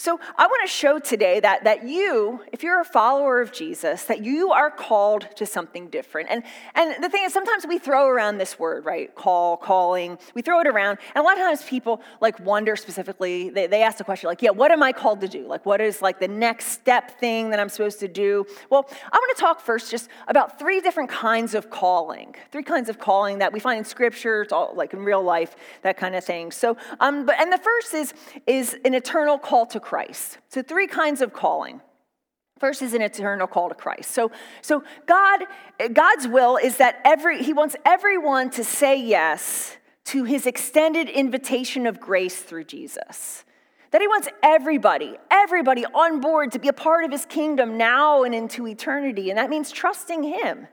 So 0.00 0.20
I 0.36 0.46
want 0.46 0.62
to 0.62 0.72
show 0.72 1.00
today 1.00 1.40
that, 1.40 1.64
that 1.64 1.84
you, 1.84 2.40
if 2.52 2.62
you're 2.62 2.80
a 2.80 2.84
follower 2.84 3.40
of 3.40 3.50
Jesus, 3.50 4.04
that 4.04 4.24
you 4.24 4.52
are 4.52 4.70
called 4.70 5.26
to 5.34 5.44
something 5.44 5.88
different. 5.88 6.30
And, 6.30 6.44
and 6.76 7.02
the 7.02 7.08
thing 7.08 7.24
is, 7.24 7.32
sometimes 7.32 7.66
we 7.66 7.80
throw 7.80 8.06
around 8.06 8.38
this 8.38 8.60
word, 8.60 8.84
right? 8.84 9.12
Call, 9.16 9.56
calling. 9.56 10.16
We 10.36 10.42
throw 10.42 10.60
it 10.60 10.68
around. 10.68 10.98
And 11.16 11.22
a 11.22 11.26
lot 11.26 11.32
of 11.36 11.40
times 11.40 11.64
people 11.64 12.00
like 12.20 12.38
wonder 12.38 12.76
specifically, 12.76 13.50
they, 13.50 13.66
they 13.66 13.82
ask 13.82 13.98
the 13.98 14.04
question 14.04 14.28
like, 14.28 14.40
yeah, 14.40 14.50
what 14.50 14.70
am 14.70 14.84
I 14.84 14.92
called 14.92 15.20
to 15.22 15.28
do? 15.28 15.48
Like, 15.48 15.66
what 15.66 15.80
is 15.80 16.00
like 16.00 16.20
the 16.20 16.28
next 16.28 16.66
step 16.66 17.18
thing 17.18 17.50
that 17.50 17.58
I'm 17.58 17.68
supposed 17.68 17.98
to 17.98 18.08
do? 18.08 18.46
Well, 18.70 18.88
I 19.12 19.16
want 19.16 19.36
to 19.36 19.40
talk 19.40 19.60
first 19.60 19.90
just 19.90 20.08
about 20.28 20.60
three 20.60 20.80
different 20.80 21.10
kinds 21.10 21.54
of 21.54 21.70
calling. 21.70 22.36
Three 22.52 22.62
kinds 22.62 22.88
of 22.88 23.00
calling 23.00 23.38
that 23.38 23.52
we 23.52 23.58
find 23.58 23.78
in 23.78 23.84
scripture, 23.84 24.42
it's 24.42 24.52
all 24.52 24.74
like 24.76 24.92
in 24.92 25.00
real 25.00 25.24
life, 25.24 25.56
that 25.82 25.96
kind 25.96 26.14
of 26.14 26.22
thing. 26.22 26.52
So, 26.52 26.76
um, 27.00 27.26
but, 27.26 27.40
and 27.40 27.52
the 27.52 27.58
first 27.58 27.94
is, 27.94 28.14
is 28.46 28.76
an 28.84 28.94
eternal 28.94 29.38
call 29.38 29.66
to 29.66 29.80
Christ. 29.88 30.36
So, 30.50 30.60
three 30.60 30.86
kinds 30.86 31.22
of 31.22 31.32
calling. 31.32 31.80
First 32.58 32.82
is 32.82 32.92
an 32.92 33.00
eternal 33.00 33.46
call 33.46 33.70
to 33.70 33.74
Christ. 33.74 34.10
So, 34.10 34.30
so 34.60 34.84
God, 35.06 35.44
God's 35.94 36.28
will 36.28 36.58
is 36.58 36.76
that 36.76 37.00
every 37.06 37.42
He 37.42 37.54
wants 37.54 37.74
everyone 37.86 38.50
to 38.50 38.64
say 38.64 39.02
yes 39.02 39.78
to 40.06 40.24
His 40.24 40.44
extended 40.44 41.08
invitation 41.08 41.86
of 41.86 42.00
grace 42.00 42.36
through 42.36 42.64
Jesus. 42.64 43.46
That 43.92 44.02
He 44.02 44.08
wants 44.08 44.28
everybody, 44.42 45.16
everybody 45.30 45.86
on 45.86 46.20
board 46.20 46.52
to 46.52 46.58
be 46.58 46.68
a 46.68 46.74
part 46.74 47.06
of 47.06 47.10
His 47.10 47.24
kingdom 47.24 47.78
now 47.78 48.24
and 48.24 48.34
into 48.34 48.66
eternity, 48.66 49.30
and 49.30 49.38
that 49.38 49.48
means 49.48 49.70
trusting 49.70 50.22
Him 50.22 50.68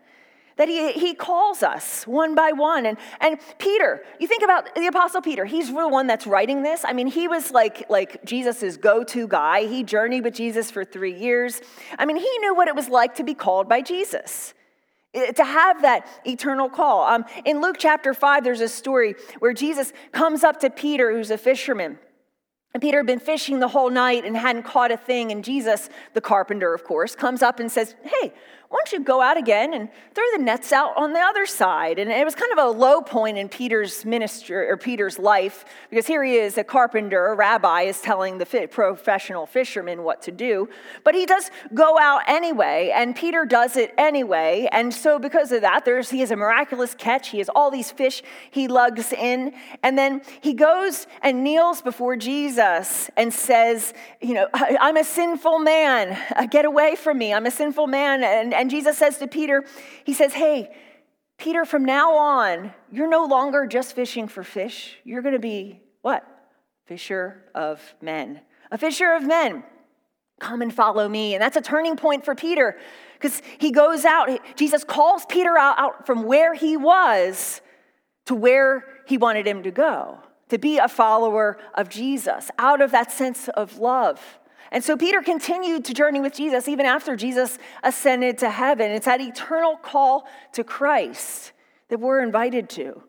that 0.58 0.70
he, 0.70 0.94
he 0.94 1.14
calls 1.14 1.64
us 1.64 2.06
one 2.08 2.34
by 2.34 2.52
one. 2.52 2.86
And, 2.86 2.98
and 3.20 3.40
Peter, 3.58 4.04
you 4.20 4.28
think 4.28 4.44
about 4.44 4.74
the 4.76 4.88
Apostle 4.88 5.22
Peter, 5.22 5.46
he's 5.46 5.68
the 5.68 5.88
one 5.88 6.08
that's 6.08 6.26
writing 6.26 6.64
this. 6.64 6.84
I 6.86 6.94
mean, 6.94 7.08
he 7.08 7.28
was 7.28 7.52
like, 7.52 7.90
like 7.90 8.24
Jesus' 8.24 8.78
go 8.78 9.04
to 9.04 9.28
guy. 9.28 9.68
He 9.68 9.84
journeyed 9.84 10.24
with 10.24 10.34
Jesus 10.34 10.72
for 10.72 10.86
three 10.86 11.14
years. 11.14 11.62
I 12.00 12.06
mean, 12.06 12.18
he 12.18 12.38
knew 12.40 12.56
what 12.56 12.68
it 12.68 12.76
was 12.76 12.88
like 12.88 13.16
to 13.16 13.24
be 13.24 13.34
called 13.34 13.68
by 13.68 13.82
Jesus. 13.82 14.54
Eh, 15.14 15.32
to 15.32 15.44
have 15.44 15.82
that 15.82 16.08
eternal 16.26 16.70
call. 16.70 17.04
Um, 17.04 17.26
in 17.46 17.62
Luke 17.62 17.78
chapter 17.80 18.14
5, 18.14 18.44
there's 18.44 18.62
a 18.62 18.70
story 18.70 19.16
where 19.40 19.54
Jesus 19.54 19.94
comes 20.12 20.44
up 20.44 20.60
to 20.62 20.70
Peter, 20.70 21.12
who's 21.12 21.32
a 21.32 21.38
fisherman. 21.38 22.00
And 22.74 22.82
Peter 22.82 22.98
had 22.98 23.08
been 23.08 23.20
fishing 23.20 23.60
the 23.60 23.70
whole 23.70 23.90
night 23.90 24.26
and 24.26 24.36
hadn't 24.36 24.64
caught 24.64 24.92
a 24.92 24.98
thing. 24.98 25.32
And 25.32 25.46
Jesus, 25.46 25.90
the 26.14 26.20
carpenter, 26.20 26.74
of 26.74 26.84
course, 26.84 27.16
comes 27.16 27.42
up 27.42 27.62
and 27.62 27.72
says, 27.72 27.96
Hey, 28.04 28.34
why 28.75 28.82
don't 28.84 29.00
you 29.00 29.05
go 29.05 29.22
out 29.22 29.38
again 29.38 29.74
and 29.74 29.88
throw 30.13 30.25
the 30.36 30.44
nets 30.44 30.74
out 30.74 30.98
on 30.98 31.13
the 31.13 31.20
other 31.22 31.46
side? 31.46 31.98
And 31.98 32.12
it 32.12 32.25
was 32.25 32.36
kind 32.36 32.51
of 32.51 32.58
a 32.58 32.77
low 32.77 33.01
point 33.01 33.38
in 33.38 33.48
Peter's 33.48 34.03
ministry 34.03 34.53
or 34.67 34.75
Peter's 34.75 35.17
life 35.17 35.63
because 35.89 36.05
here 36.05 36.22
he 36.25 36.36
is, 36.36 36.58
a 36.58 36.63
carpenter, 36.65 37.27
a 37.27 37.36
rabbi, 37.36 37.84
is 37.84 38.01
telling 38.01 38.38
the 38.38 38.67
professional 38.70 39.46
fisherman 39.46 40.03
what 40.03 40.22
to 40.24 40.32
do. 40.34 40.67
But 41.05 41.15
he 41.15 41.25
does 41.25 41.51
go 41.74 41.98
out 41.98 42.24
anyway, 42.27 42.91
and 42.94 43.15
Peter 43.15 43.46
does 43.46 43.77
it 43.77 43.94
anyway. 43.98 44.67
And 44.74 44.94
so, 44.94 45.20
because 45.20 45.53
of 45.53 45.62
that, 45.62 45.86
there's 45.86 46.10
he 46.10 46.20
has 46.20 46.32
a 46.32 46.36
miraculous 46.36 46.96
catch. 46.96 47.29
He 47.29 47.38
has 47.38 47.48
all 47.48 47.72
these 47.72 47.91
fish 47.91 48.24
he 48.51 48.67
lugs 48.67 49.13
in, 49.13 49.53
and 49.84 49.98
then 49.98 50.22
he 50.41 50.53
goes 50.53 51.08
and 51.22 51.46
kneels 51.46 51.82
before 51.82 52.17
Jesus 52.17 53.10
and 53.15 53.34
says, 53.34 53.94
"You 54.20 54.34
know, 54.34 54.48
I'm 54.53 54.98
a 54.98 55.05
sinful 55.05 55.60
man. 55.60 56.22
Uh, 56.36 56.46
get 56.46 56.65
away 56.65 56.98
from 56.98 57.17
me. 57.17 57.34
I'm 57.34 57.46
a 57.46 57.51
sinful 57.51 57.88
man." 57.88 58.22
And, 58.22 58.53
and 58.53 58.65
and 58.66 58.72
Jesus 58.72 58.98
says 58.98 59.20
to 59.20 59.28
Peter, 59.28 59.64
He 60.06 60.14
says, 60.14 60.34
Hey, 60.34 60.76
Peter, 61.38 61.66
from 61.66 61.86
now 61.86 62.16
on, 62.16 62.74
you're 62.92 63.08
no 63.08 63.26
longer 63.26 63.68
just 63.68 63.94
fishing 63.94 64.28
for 64.28 64.44
fish. 64.44 64.98
You're 65.04 65.22
going 65.22 65.36
to 65.36 65.40
be 65.40 65.84
what? 66.02 66.26
Fisher 66.88 67.44
of 67.54 67.80
men. 68.02 68.42
A 68.72 68.80
fisher 68.80 69.14
of 69.14 69.22
men. 69.22 69.64
Come 70.40 70.64
and 70.64 70.74
follow 70.74 71.08
me. 71.08 71.36
And 71.36 71.44
that's 71.44 71.56
a 71.56 71.62
turning 71.62 71.96
point 71.96 72.26
for 72.26 72.34
Peter 72.34 72.76
because 73.14 73.44
he 73.60 73.70
goes 73.70 74.04
out. 74.04 74.32
Jesus 74.56 74.84
calls 74.84 75.28
Peter 75.28 75.56
out, 75.56 75.78
out 75.78 76.08
from 76.08 76.24
where 76.24 76.56
he 76.56 76.76
was 76.76 77.62
to 78.26 78.34
where 78.34 78.84
he 79.06 79.16
wanted 79.16 79.46
him 79.46 79.62
to 79.62 79.70
go, 79.70 80.18
to 80.50 80.58
be 80.58 80.80
a 80.80 80.88
follower 80.88 81.60
of 81.76 81.88
Jesus, 81.88 82.50
out 82.58 82.82
of 82.82 82.90
that 82.90 83.12
sense 83.12 83.48
of 83.50 83.78
love. 83.78 84.40
And 84.75 84.84
so 84.84 84.98
Peter 84.98 85.22
continued 85.22 85.86
to 85.86 85.94
journey 85.94 86.20
with 86.20 86.34
Jesus 86.34 86.67
even 86.67 86.86
after 86.86 87.15
Jesus 87.15 87.58
ascended 87.82 88.39
to 88.39 88.50
heaven. 88.50 88.91
It's 88.91 89.05
that 89.05 89.22
eternal 89.22 89.77
call 89.77 90.27
to 90.51 90.65
Christ 90.65 91.53
that 91.88 92.01
we're 92.01 92.22
invited 92.22 92.67
to. 92.72 93.01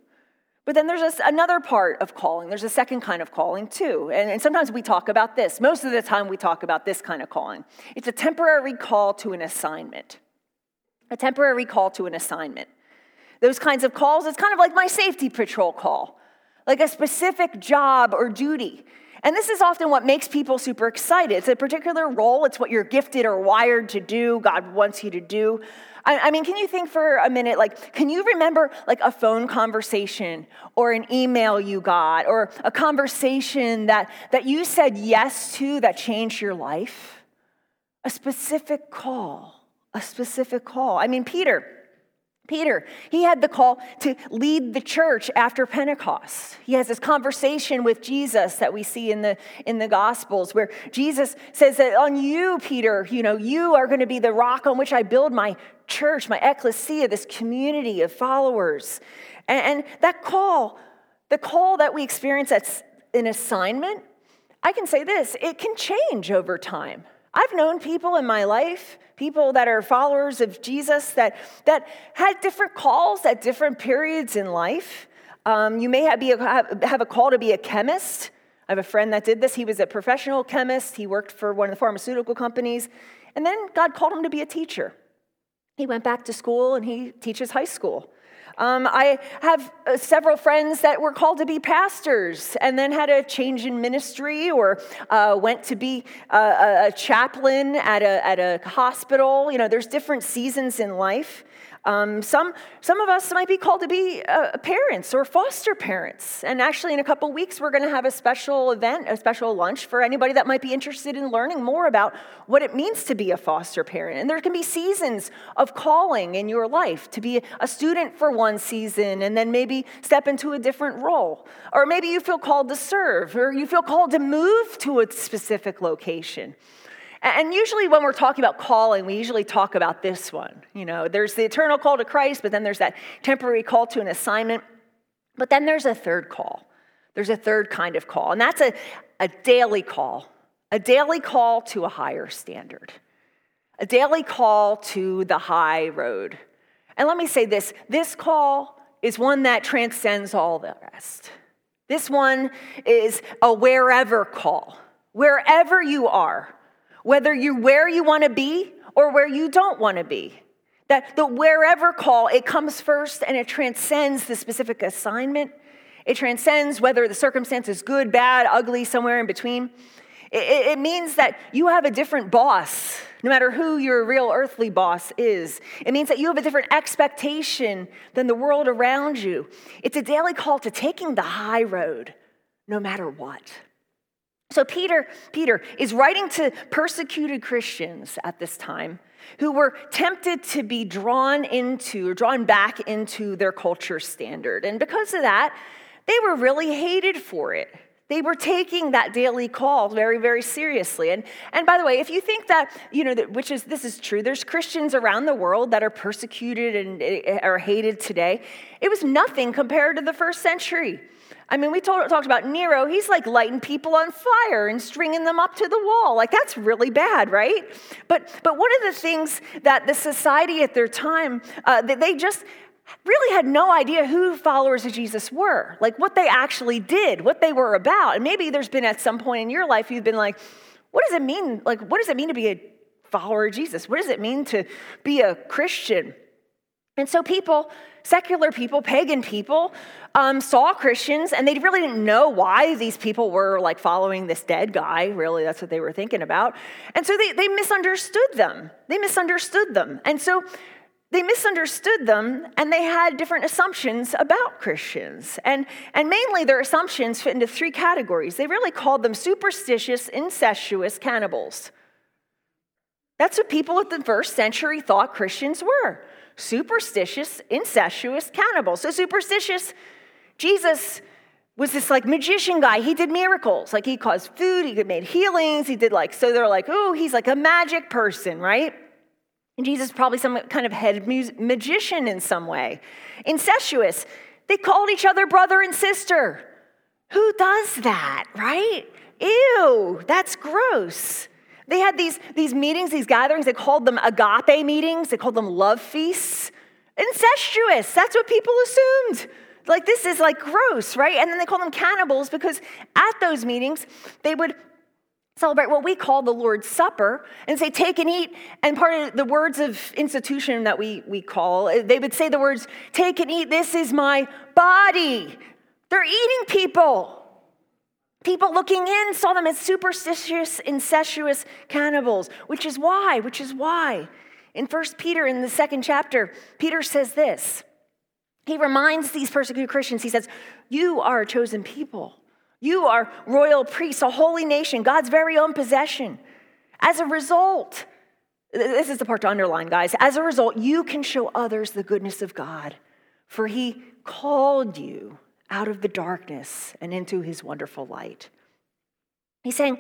But 0.64 0.76
then 0.76 0.86
there's 0.86 1.18
another 1.24 1.58
part 1.58 2.00
of 2.00 2.14
calling. 2.14 2.48
There's 2.48 2.62
a 2.62 2.68
second 2.68 3.00
kind 3.00 3.20
of 3.20 3.32
calling 3.32 3.66
too. 3.66 4.12
And, 4.14 4.30
and 4.30 4.40
sometimes 4.40 4.70
we 4.70 4.80
talk 4.80 5.08
about 5.08 5.34
this. 5.34 5.60
Most 5.60 5.82
of 5.82 5.90
the 5.90 6.02
time, 6.02 6.28
we 6.28 6.36
talk 6.36 6.62
about 6.62 6.86
this 6.86 7.02
kind 7.02 7.20
of 7.20 7.30
calling. 7.30 7.64
It's 7.96 8.06
a 8.06 8.12
temporary 8.12 8.74
call 8.74 9.12
to 9.14 9.32
an 9.32 9.42
assignment. 9.42 10.20
A 11.10 11.16
temporary 11.16 11.64
call 11.64 11.90
to 11.90 12.06
an 12.06 12.14
assignment. 12.14 12.68
Those 13.40 13.58
kinds 13.58 13.82
of 13.82 13.92
calls, 13.92 14.24
it's 14.26 14.36
kind 14.36 14.52
of 14.52 14.60
like 14.60 14.72
my 14.72 14.86
safety 14.86 15.28
patrol 15.28 15.72
call, 15.72 16.16
like 16.64 16.78
a 16.78 16.86
specific 16.86 17.58
job 17.58 18.14
or 18.14 18.28
duty. 18.28 18.84
And 19.26 19.34
this 19.34 19.48
is 19.48 19.60
often 19.60 19.90
what 19.90 20.06
makes 20.06 20.28
people 20.28 20.56
super 20.56 20.86
excited. 20.86 21.34
It's 21.34 21.48
a 21.48 21.56
particular 21.56 22.08
role, 22.08 22.44
it's 22.44 22.60
what 22.60 22.70
you're 22.70 22.84
gifted 22.84 23.26
or 23.26 23.40
wired 23.40 23.88
to 23.88 23.98
do, 23.98 24.38
God 24.38 24.72
wants 24.72 25.02
you 25.02 25.10
to 25.10 25.20
do. 25.20 25.60
I, 26.04 26.30
mean, 26.30 26.44
can 26.44 26.56
you 26.56 26.68
think 26.68 26.88
for 26.88 27.16
a 27.16 27.28
minute, 27.28 27.58
like, 27.58 27.92
can 27.92 28.08
you 28.08 28.22
remember 28.22 28.70
like 28.86 29.00
a 29.00 29.10
phone 29.10 29.48
conversation 29.48 30.46
or 30.76 30.92
an 30.92 31.12
email 31.12 31.58
you 31.58 31.80
got 31.80 32.26
or 32.26 32.52
a 32.62 32.70
conversation 32.70 33.86
that, 33.86 34.12
that 34.30 34.44
you 34.44 34.64
said 34.64 34.96
yes 34.96 35.54
to 35.54 35.80
that 35.80 35.96
changed 35.96 36.40
your 36.40 36.54
life? 36.54 37.24
A 38.04 38.10
specific 38.10 38.92
call, 38.92 39.66
a 39.92 40.00
specific 40.00 40.64
call. 40.64 40.98
I 40.98 41.08
mean, 41.08 41.24
Peter, 41.24 41.66
Peter, 42.46 42.86
he 43.10 43.22
had 43.22 43.40
the 43.40 43.48
call 43.48 43.78
to 44.00 44.14
lead 44.30 44.72
the 44.72 44.80
church 44.80 45.30
after 45.34 45.66
Pentecost. 45.66 46.56
He 46.64 46.74
has 46.74 46.88
this 46.88 46.98
conversation 46.98 47.84
with 47.84 48.00
Jesus 48.00 48.56
that 48.56 48.72
we 48.72 48.82
see 48.82 49.10
in 49.10 49.22
the, 49.22 49.36
in 49.66 49.78
the 49.78 49.88
Gospels 49.88 50.54
where 50.54 50.70
Jesus 50.90 51.36
says 51.52 51.76
that 51.78 51.96
on 51.96 52.16
you, 52.16 52.58
Peter, 52.62 53.06
you 53.10 53.22
know, 53.22 53.36
you 53.36 53.74
are 53.74 53.86
going 53.86 54.00
to 54.00 54.06
be 54.06 54.18
the 54.18 54.32
rock 54.32 54.66
on 54.66 54.78
which 54.78 54.92
I 54.92 55.02
build 55.02 55.32
my 55.32 55.56
church, 55.86 56.28
my 56.28 56.38
ecclesia, 56.38 57.08
this 57.08 57.26
community 57.28 58.02
of 58.02 58.12
followers. 58.12 59.00
And, 59.48 59.60
and 59.60 59.84
that 60.00 60.22
call, 60.22 60.78
the 61.28 61.38
call 61.38 61.76
that 61.78 61.94
we 61.94 62.02
experience 62.02 62.50
that's 62.50 62.82
an 63.14 63.26
assignment, 63.26 64.02
I 64.62 64.72
can 64.72 64.86
say 64.86 65.04
this, 65.04 65.36
it 65.40 65.58
can 65.58 65.76
change 65.76 66.30
over 66.30 66.58
time. 66.58 67.04
I've 67.32 67.54
known 67.54 67.80
people 67.80 68.16
in 68.16 68.26
my 68.26 68.44
life, 68.44 68.98
people 69.16 69.54
that 69.54 69.66
are 69.66 69.82
followers 69.82 70.40
of 70.40 70.60
Jesus, 70.60 71.10
that, 71.12 71.36
that 71.64 71.88
had 72.14 72.40
different 72.40 72.74
calls 72.74 73.24
at 73.24 73.40
different 73.40 73.78
periods 73.78 74.36
in 74.36 74.46
life. 74.46 75.08
Um, 75.46 75.78
you 75.78 75.88
may 75.88 76.02
have, 76.02 76.20
be 76.20 76.32
a, 76.32 76.86
have 76.86 77.00
a 77.00 77.06
call 77.06 77.30
to 77.30 77.38
be 77.38 77.52
a 77.52 77.58
chemist. 77.58 78.30
I 78.68 78.72
have 78.72 78.78
a 78.78 78.82
friend 78.82 79.12
that 79.12 79.24
did 79.24 79.40
this. 79.40 79.54
He 79.54 79.64
was 79.64 79.80
a 79.80 79.86
professional 79.86 80.44
chemist, 80.44 80.96
he 80.96 81.06
worked 81.06 81.32
for 81.32 81.54
one 81.54 81.68
of 81.68 81.74
the 81.74 81.78
pharmaceutical 81.78 82.34
companies, 82.34 82.88
and 83.34 83.46
then 83.46 83.56
God 83.74 83.94
called 83.94 84.12
him 84.12 84.22
to 84.22 84.30
be 84.30 84.40
a 84.40 84.46
teacher. 84.46 84.92
He 85.76 85.86
went 85.86 86.04
back 86.04 86.24
to 86.24 86.32
school 86.32 86.74
and 86.74 86.82
he 86.82 87.12
teaches 87.12 87.50
high 87.50 87.66
school. 87.66 88.10
Um, 88.56 88.88
I 88.90 89.18
have 89.42 89.70
uh, 89.86 89.98
several 89.98 90.38
friends 90.38 90.80
that 90.80 90.98
were 90.98 91.12
called 91.12 91.36
to 91.38 91.44
be 91.44 91.58
pastors 91.58 92.56
and 92.62 92.78
then 92.78 92.90
had 92.90 93.10
a 93.10 93.22
change 93.22 93.66
in 93.66 93.82
ministry 93.82 94.50
or 94.50 94.80
uh, 95.10 95.38
went 95.38 95.62
to 95.64 95.76
be 95.76 96.04
a, 96.30 96.86
a 96.86 96.92
chaplain 96.96 97.76
at 97.76 98.02
a, 98.02 98.26
at 98.26 98.38
a 98.38 98.66
hospital. 98.66 99.52
You 99.52 99.58
know, 99.58 99.68
there's 99.68 99.86
different 99.86 100.22
seasons 100.22 100.80
in 100.80 100.96
life. 100.96 101.44
Um, 101.86 102.20
some, 102.20 102.52
some 102.80 103.00
of 103.00 103.08
us 103.08 103.32
might 103.32 103.46
be 103.46 103.56
called 103.56 103.80
to 103.82 103.88
be 103.88 104.20
uh, 104.28 104.58
parents 104.58 105.14
or 105.14 105.24
foster 105.24 105.76
parents. 105.76 106.42
And 106.42 106.60
actually, 106.60 106.94
in 106.94 106.98
a 106.98 107.04
couple 107.04 107.32
weeks, 107.32 107.60
we're 107.60 107.70
going 107.70 107.84
to 107.84 107.90
have 107.90 108.04
a 108.04 108.10
special 108.10 108.72
event, 108.72 109.06
a 109.08 109.16
special 109.16 109.54
lunch 109.54 109.86
for 109.86 110.02
anybody 110.02 110.32
that 110.32 110.48
might 110.48 110.60
be 110.60 110.74
interested 110.74 111.16
in 111.16 111.30
learning 111.30 111.62
more 111.62 111.86
about 111.86 112.12
what 112.46 112.62
it 112.62 112.74
means 112.74 113.04
to 113.04 113.14
be 113.14 113.30
a 113.30 113.36
foster 113.36 113.84
parent. 113.84 114.18
And 114.18 114.28
there 114.28 114.40
can 114.40 114.52
be 114.52 114.64
seasons 114.64 115.30
of 115.56 115.74
calling 115.74 116.34
in 116.34 116.48
your 116.48 116.66
life 116.66 117.08
to 117.12 117.20
be 117.20 117.40
a 117.60 117.68
student 117.68 118.18
for 118.18 118.32
one 118.32 118.58
season 118.58 119.22
and 119.22 119.36
then 119.36 119.52
maybe 119.52 119.86
step 120.02 120.26
into 120.26 120.52
a 120.52 120.58
different 120.58 121.00
role. 121.04 121.46
Or 121.72 121.86
maybe 121.86 122.08
you 122.08 122.18
feel 122.18 122.38
called 122.38 122.68
to 122.70 122.76
serve, 122.76 123.36
or 123.36 123.52
you 123.52 123.64
feel 123.64 123.82
called 123.82 124.10
to 124.10 124.18
move 124.18 124.76
to 124.78 124.98
a 125.00 125.12
specific 125.12 125.80
location. 125.80 126.56
And 127.22 127.52
usually, 127.52 127.88
when 127.88 128.02
we're 128.02 128.12
talking 128.12 128.44
about 128.44 128.58
calling, 128.58 129.06
we 129.06 129.16
usually 129.16 129.44
talk 129.44 129.74
about 129.74 130.02
this 130.02 130.32
one. 130.32 130.62
You 130.74 130.84
know, 130.84 131.08
there's 131.08 131.34
the 131.34 131.44
eternal 131.44 131.78
call 131.78 131.96
to 131.96 132.04
Christ, 132.04 132.42
but 132.42 132.52
then 132.52 132.62
there's 132.62 132.78
that 132.78 132.94
temporary 133.22 133.62
call 133.62 133.86
to 133.88 134.00
an 134.00 134.08
assignment. 134.08 134.62
But 135.36 135.50
then 135.50 135.66
there's 135.66 135.86
a 135.86 135.94
third 135.94 136.28
call. 136.28 136.66
There's 137.14 137.30
a 137.30 137.36
third 137.36 137.70
kind 137.70 137.96
of 137.96 138.06
call, 138.06 138.32
and 138.32 138.40
that's 138.40 138.60
a, 138.60 138.74
a 139.18 139.28
daily 139.28 139.82
call, 139.82 140.28
a 140.70 140.78
daily 140.78 141.18
call 141.18 141.62
to 141.62 141.84
a 141.84 141.88
higher 141.88 142.28
standard, 142.28 142.92
a 143.78 143.86
daily 143.86 144.22
call 144.22 144.76
to 144.76 145.24
the 145.24 145.38
high 145.38 145.88
road. 145.88 146.36
And 146.98 147.08
let 147.08 147.16
me 147.16 147.26
say 147.26 147.46
this 147.46 147.72
this 147.88 148.14
call 148.14 148.78
is 149.00 149.18
one 149.18 149.44
that 149.44 149.64
transcends 149.64 150.34
all 150.34 150.58
the 150.58 150.76
rest. 150.92 151.30
This 151.88 152.10
one 152.10 152.50
is 152.84 153.22
a 153.40 153.52
wherever 153.52 154.24
call. 154.24 154.76
Wherever 155.12 155.82
you 155.82 156.08
are, 156.08 156.54
whether 157.06 157.32
you're 157.32 157.60
where 157.60 157.88
you 157.88 158.02
want 158.02 158.24
to 158.24 158.28
be 158.28 158.72
or 158.96 159.12
where 159.12 159.28
you 159.28 159.48
don't 159.48 159.78
want 159.78 159.96
to 159.96 160.02
be. 160.02 160.34
That 160.88 161.14
the 161.14 161.24
wherever 161.24 161.92
call, 161.92 162.26
it 162.26 162.44
comes 162.44 162.80
first 162.80 163.22
and 163.24 163.36
it 163.36 163.46
transcends 163.46 164.24
the 164.24 164.34
specific 164.34 164.82
assignment. 164.82 165.52
It 166.04 166.16
transcends 166.16 166.80
whether 166.80 167.06
the 167.06 167.14
circumstance 167.14 167.68
is 167.68 167.80
good, 167.80 168.10
bad, 168.10 168.48
ugly, 168.50 168.82
somewhere 168.82 169.20
in 169.20 169.26
between. 169.26 169.70
It, 170.32 170.66
it, 170.66 170.78
means 170.80 171.14
that 171.14 171.38
you 171.52 171.68
have 171.68 171.84
a 171.84 171.92
different 171.92 172.32
boss, 172.32 172.98
no 173.22 173.30
matter 173.30 173.52
who 173.52 173.76
your 173.76 174.04
real 174.04 174.32
earthly 174.34 174.68
boss 174.68 175.12
is. 175.16 175.60
It 175.84 175.92
means 175.92 176.08
that 176.08 176.18
you 176.18 176.26
have 176.26 176.38
a 176.38 176.42
different 176.42 176.72
expectation 176.72 177.86
than 178.14 178.26
the 178.26 178.34
world 178.34 178.66
around 178.66 179.18
you. 179.18 179.48
It's 179.84 179.96
a 179.96 180.02
daily 180.02 180.34
call 180.34 180.58
to 180.58 180.72
taking 180.72 181.14
the 181.14 181.22
high 181.22 181.62
road, 181.62 182.14
no 182.66 182.80
matter 182.80 183.08
what. 183.08 183.52
So 184.50 184.64
Peter, 184.64 185.08
Peter 185.32 185.62
is 185.78 185.92
writing 185.92 186.28
to 186.30 186.52
persecuted 186.70 187.42
Christians 187.42 188.18
at 188.22 188.38
this 188.38 188.56
time 188.56 189.00
who 189.40 189.52
were 189.52 189.74
tempted 189.90 190.42
to 190.44 190.62
be 190.62 190.84
drawn 190.84 191.44
into 191.44 192.08
or 192.10 192.14
drawn 192.14 192.44
back 192.44 192.80
into 192.80 193.36
their 193.36 193.52
culture 193.52 193.98
standard. 193.98 194.64
And 194.64 194.78
because 194.78 195.14
of 195.14 195.22
that, 195.22 195.56
they 196.06 196.16
were 196.22 196.36
really 196.36 196.74
hated 196.74 197.16
for 197.16 197.54
it. 197.54 197.68
They 198.08 198.22
were 198.22 198.36
taking 198.36 198.92
that 198.92 199.12
daily 199.12 199.48
call 199.48 199.88
very, 199.88 200.18
very 200.18 200.42
seriously. 200.42 201.10
And, 201.10 201.24
and 201.52 201.66
by 201.66 201.76
the 201.76 201.84
way, 201.84 201.98
if 201.98 202.08
you 202.08 202.20
think 202.20 202.46
that, 202.46 202.70
you 202.92 203.02
know, 203.02 203.14
that, 203.14 203.32
which 203.32 203.50
is, 203.50 203.64
this 203.64 203.84
is 203.84 203.98
true, 203.98 204.22
there's 204.22 204.44
Christians 204.44 204.94
around 204.94 205.26
the 205.26 205.34
world 205.34 205.72
that 205.72 205.82
are 205.82 205.90
persecuted 205.90 206.76
and 206.76 207.02
eh, 207.02 207.40
are 207.42 207.58
hated 207.58 207.98
today. 207.98 208.42
It 208.80 208.88
was 208.88 209.02
nothing 209.02 209.52
compared 209.52 209.96
to 209.96 210.02
the 210.02 210.12
first 210.12 210.40
century. 210.40 211.00
I 211.48 211.56
mean, 211.56 211.70
we 211.70 211.80
told, 211.80 212.08
talked 212.08 212.26
about 212.26 212.46
Nero. 212.46 212.86
He's 212.86 213.08
like 213.08 213.26
lighting 213.26 213.60
people 213.60 213.94
on 213.94 214.10
fire 214.10 214.66
and 214.66 214.82
stringing 214.82 215.24
them 215.24 215.38
up 215.38 215.54
to 215.56 215.68
the 215.68 215.80
wall. 215.84 216.16
Like, 216.16 216.32
that's 216.32 216.56
really 216.56 216.90
bad, 216.90 217.30
right? 217.30 217.64
But, 218.08 218.28
but 218.42 218.58
one 218.58 218.70
of 218.80 218.94
the 218.94 219.00
things 219.00 219.40
that 219.62 219.86
the 219.86 219.94
society 219.94 220.62
at 220.62 220.74
their 220.74 220.88
time, 220.88 221.42
uh, 221.64 221.82
they 221.82 222.16
just 222.16 222.44
really 223.04 223.34
had 223.34 223.46
no 223.46 223.72
idea 223.72 224.06
who 224.06 224.36
followers 224.36 224.84
of 224.84 224.92
Jesus 224.92 225.30
were, 225.30 225.76
like 225.80 225.98
what 225.98 226.14
they 226.14 226.28
actually 226.28 226.80
did, 226.80 227.20
what 227.20 227.40
they 227.40 227.52
were 227.52 227.74
about. 227.74 228.16
And 228.16 228.24
maybe 228.24 228.50
there's 228.50 228.68
been 228.68 228.84
at 228.84 229.00
some 229.00 229.18
point 229.18 229.42
in 229.42 229.50
your 229.50 229.66
life 229.66 229.90
you've 229.90 230.04
been 230.04 230.16
like, 230.16 230.38
what 230.90 231.04
does 231.08 231.14
it 231.14 231.22
mean? 231.22 231.62
Like, 231.64 231.80
what 231.80 231.98
does 231.98 232.08
it 232.08 232.16
mean 232.16 232.28
to 232.28 232.34
be 232.34 232.48
a 232.48 232.60
follower 233.04 233.46
of 233.46 233.54
Jesus? 233.54 233.88
What 233.88 234.00
does 234.00 234.08
it 234.08 234.20
mean 234.20 234.44
to 234.46 234.64
be 235.04 235.20
a 235.20 235.34
Christian? 235.34 236.14
And 236.96 237.08
so 237.08 237.22
people, 237.22 237.70
secular 238.06 238.52
people, 238.52 238.80
pagan 238.80 239.20
people, 239.20 239.74
um, 240.14 240.40
saw 240.40 240.72
Christians 240.72 241.32
and 241.32 241.46
they 241.46 241.58
really 241.58 241.80
didn't 241.80 242.04
know 242.04 242.28
why 242.28 242.76
these 242.76 242.96
people 242.96 243.30
were 243.30 243.60
like 243.60 243.78
following 243.78 244.26
this 244.26 244.42
dead 244.42 244.72
guy. 244.72 245.06
Really, 245.06 245.42
that's 245.44 245.60
what 245.60 245.70
they 245.70 245.80
were 245.80 245.92
thinking 245.92 246.22
about. 246.22 246.54
And 246.94 247.04
so 247.04 247.16
they, 247.16 247.32
they 247.32 247.48
misunderstood 247.48 248.32
them. 248.34 248.70
They 248.88 248.98
misunderstood 248.98 249.74
them. 249.74 250.00
And 250.04 250.20
so 250.20 250.44
they 251.10 251.22
misunderstood 251.22 252.06
them 252.06 252.46
and 252.56 252.72
they 252.72 252.82
had 252.82 253.16
different 253.16 253.44
assumptions 253.44 254.14
about 254.18 254.60
Christians. 254.60 255.38
And, 255.44 255.66
and 255.92 256.08
mainly 256.08 256.44
their 256.44 256.60
assumptions 256.60 257.20
fit 257.20 257.34
into 257.34 257.46
three 257.48 257.72
categories. 257.72 258.36
They 258.36 258.46
really 258.46 258.70
called 258.70 259.02
them 259.02 259.14
superstitious, 259.14 260.08
incestuous 260.08 260.98
cannibals. 260.98 261.72
That's 263.18 263.36
what 263.38 263.48
people 263.48 263.80
at 263.80 263.90
the 263.90 264.02
first 264.04 264.36
century 264.36 264.80
thought 264.80 265.12
Christians 265.12 265.62
were 265.62 266.02
superstitious, 266.36 267.40
incestuous 267.50 268.30
cannibal. 268.30 268.76
So, 268.76 268.90
superstitious, 268.90 269.74
Jesus 270.38 271.00
was 271.56 271.72
this 271.72 271.88
like 271.88 272.04
magician 272.04 272.60
guy. 272.60 272.80
He 272.80 272.94
did 272.94 273.10
miracles. 273.10 273.72
Like 273.72 273.86
he 273.86 273.96
caused 273.96 274.30
food, 274.36 274.66
he 274.66 274.74
could 274.74 274.86
made 274.86 275.04
healings, 275.04 275.66
he 275.66 275.76
did 275.76 275.92
like, 275.92 276.12
so 276.12 276.32
they're 276.32 276.48
like, 276.48 276.66
oh, 276.68 276.92
he's 276.92 277.12
like 277.12 277.28
a 277.28 277.36
magic 277.36 277.88
person, 277.88 278.38
right? 278.38 278.74
And 279.56 279.64
Jesus 279.64 279.90
probably 279.90 280.18
some 280.18 280.38
kind 280.48 280.66
of 280.66 280.72
head 280.72 281.06
magician 281.06 282.08
in 282.08 282.20
some 282.20 282.46
way. 282.46 282.80
Incestuous. 283.24 284.04
They 284.48 284.58
called 284.58 284.90
each 284.90 285.06
other 285.06 285.26
brother 285.26 285.62
and 285.62 285.74
sister. 285.74 286.44
Who 287.12 287.32
does 287.38 287.76
that, 287.76 288.24
right? 288.36 288.84
Ew, 289.20 290.02
that's 290.06 290.36
gross. 290.36 291.28
They 291.68 291.80
had 291.80 291.98
these, 291.98 292.18
these 292.34 292.54
meetings, 292.54 292.90
these 292.90 293.06
gatherings, 293.06 293.44
they 293.46 293.52
called 293.52 293.86
them 293.86 293.98
agape 293.98 294.64
meetings, 294.64 295.08
they 295.08 295.16
called 295.16 295.34
them 295.34 295.46
love 295.46 295.80
feasts. 295.80 296.52
Incestuous, 296.96 297.92
that's 297.92 298.14
what 298.14 298.26
people 298.26 298.54
assumed. 298.64 299.30
Like, 299.66 299.84
this 299.84 300.06
is 300.06 300.20
like 300.20 300.38
gross, 300.38 300.96
right? 300.96 301.16
And 301.16 301.30
then 301.30 301.38
they 301.38 301.44
call 301.44 301.58
them 301.58 301.72
cannibals 301.72 302.30
because 302.30 302.60
at 302.94 303.12
those 303.20 303.44
meetings, 303.44 303.86
they 304.22 304.34
would 304.34 304.54
celebrate 305.36 305.68
what 305.68 305.84
we 305.84 305.94
call 305.94 306.22
the 306.22 306.32
Lord's 306.32 306.66
Supper 306.66 307.26
and 307.46 307.58
say, 307.58 307.68
take 307.68 307.98
and 307.98 308.08
eat. 308.08 308.34
And 308.62 308.76
part 308.76 308.94
of 308.94 309.16
the 309.16 309.24
words 309.24 309.58
of 309.58 309.92
institution 309.94 310.64
that 310.64 310.78
we, 310.78 311.02
we 311.06 311.20
call, 311.20 311.66
they 311.82 311.98
would 311.98 312.14
say 312.14 312.28
the 312.28 312.38
words, 312.38 312.66
take 312.92 313.20
and 313.20 313.30
eat, 313.30 313.50
this 313.50 313.74
is 313.74 313.92
my 313.92 314.26
body. 314.54 315.36
They're 315.90 316.04
eating 316.04 316.46
people. 316.46 317.25
People 318.26 318.52
looking 318.52 318.88
in 318.88 319.14
saw 319.14 319.34
them 319.34 319.46
as 319.46 319.56
superstitious, 319.56 320.58
incestuous 320.58 321.44
cannibals, 321.68 322.28
which 322.48 322.66
is 322.66 322.76
why, 322.76 323.20
which 323.20 323.40
is 323.40 323.54
why. 323.54 324.08
In 324.52 324.66
First 324.66 324.98
Peter, 324.98 325.28
in 325.28 325.42
the 325.42 325.48
second 325.48 325.82
chapter, 325.82 326.32
Peter 326.58 326.82
says 326.82 327.14
this 327.14 327.62
he 328.44 328.58
reminds 328.58 329.12
these 329.12 329.30
persecuted 329.30 329.70
Christians, 329.70 330.02
he 330.02 330.08
says, 330.08 330.26
You 330.68 331.00
are 331.00 331.20
a 331.20 331.26
chosen 331.26 331.62
people. 331.62 332.16
You 332.58 332.86
are 332.86 333.12
royal 333.28 333.64
priests, 333.64 334.02
a 334.02 334.10
holy 334.10 334.44
nation, 334.44 334.82
God's 334.82 335.08
very 335.08 335.38
own 335.38 335.52
possession. 335.52 336.18
As 336.80 336.98
a 336.98 337.06
result, 337.06 337.84
this 338.52 338.88
is 338.88 338.98
the 338.98 339.04
part 339.04 339.20
to 339.20 339.28
underline, 339.28 339.68
guys. 339.68 339.94
As 340.00 340.16
a 340.16 340.22
result, 340.22 340.56
you 340.56 340.82
can 340.82 341.04
show 341.04 341.30
others 341.32 341.70
the 341.70 341.84
goodness 341.84 342.22
of 342.22 342.34
God, 342.34 342.74
for 343.28 343.46
he 343.46 343.84
called 344.02 344.78
you 344.78 345.20
out 345.50 345.68
of 345.68 345.80
the 345.80 345.88
darkness 345.88 346.74
and 346.80 346.92
into 346.92 347.20
his 347.20 347.44
wonderful 347.44 347.86
light. 347.86 348.28
He's 349.44 349.56
saying 349.56 349.78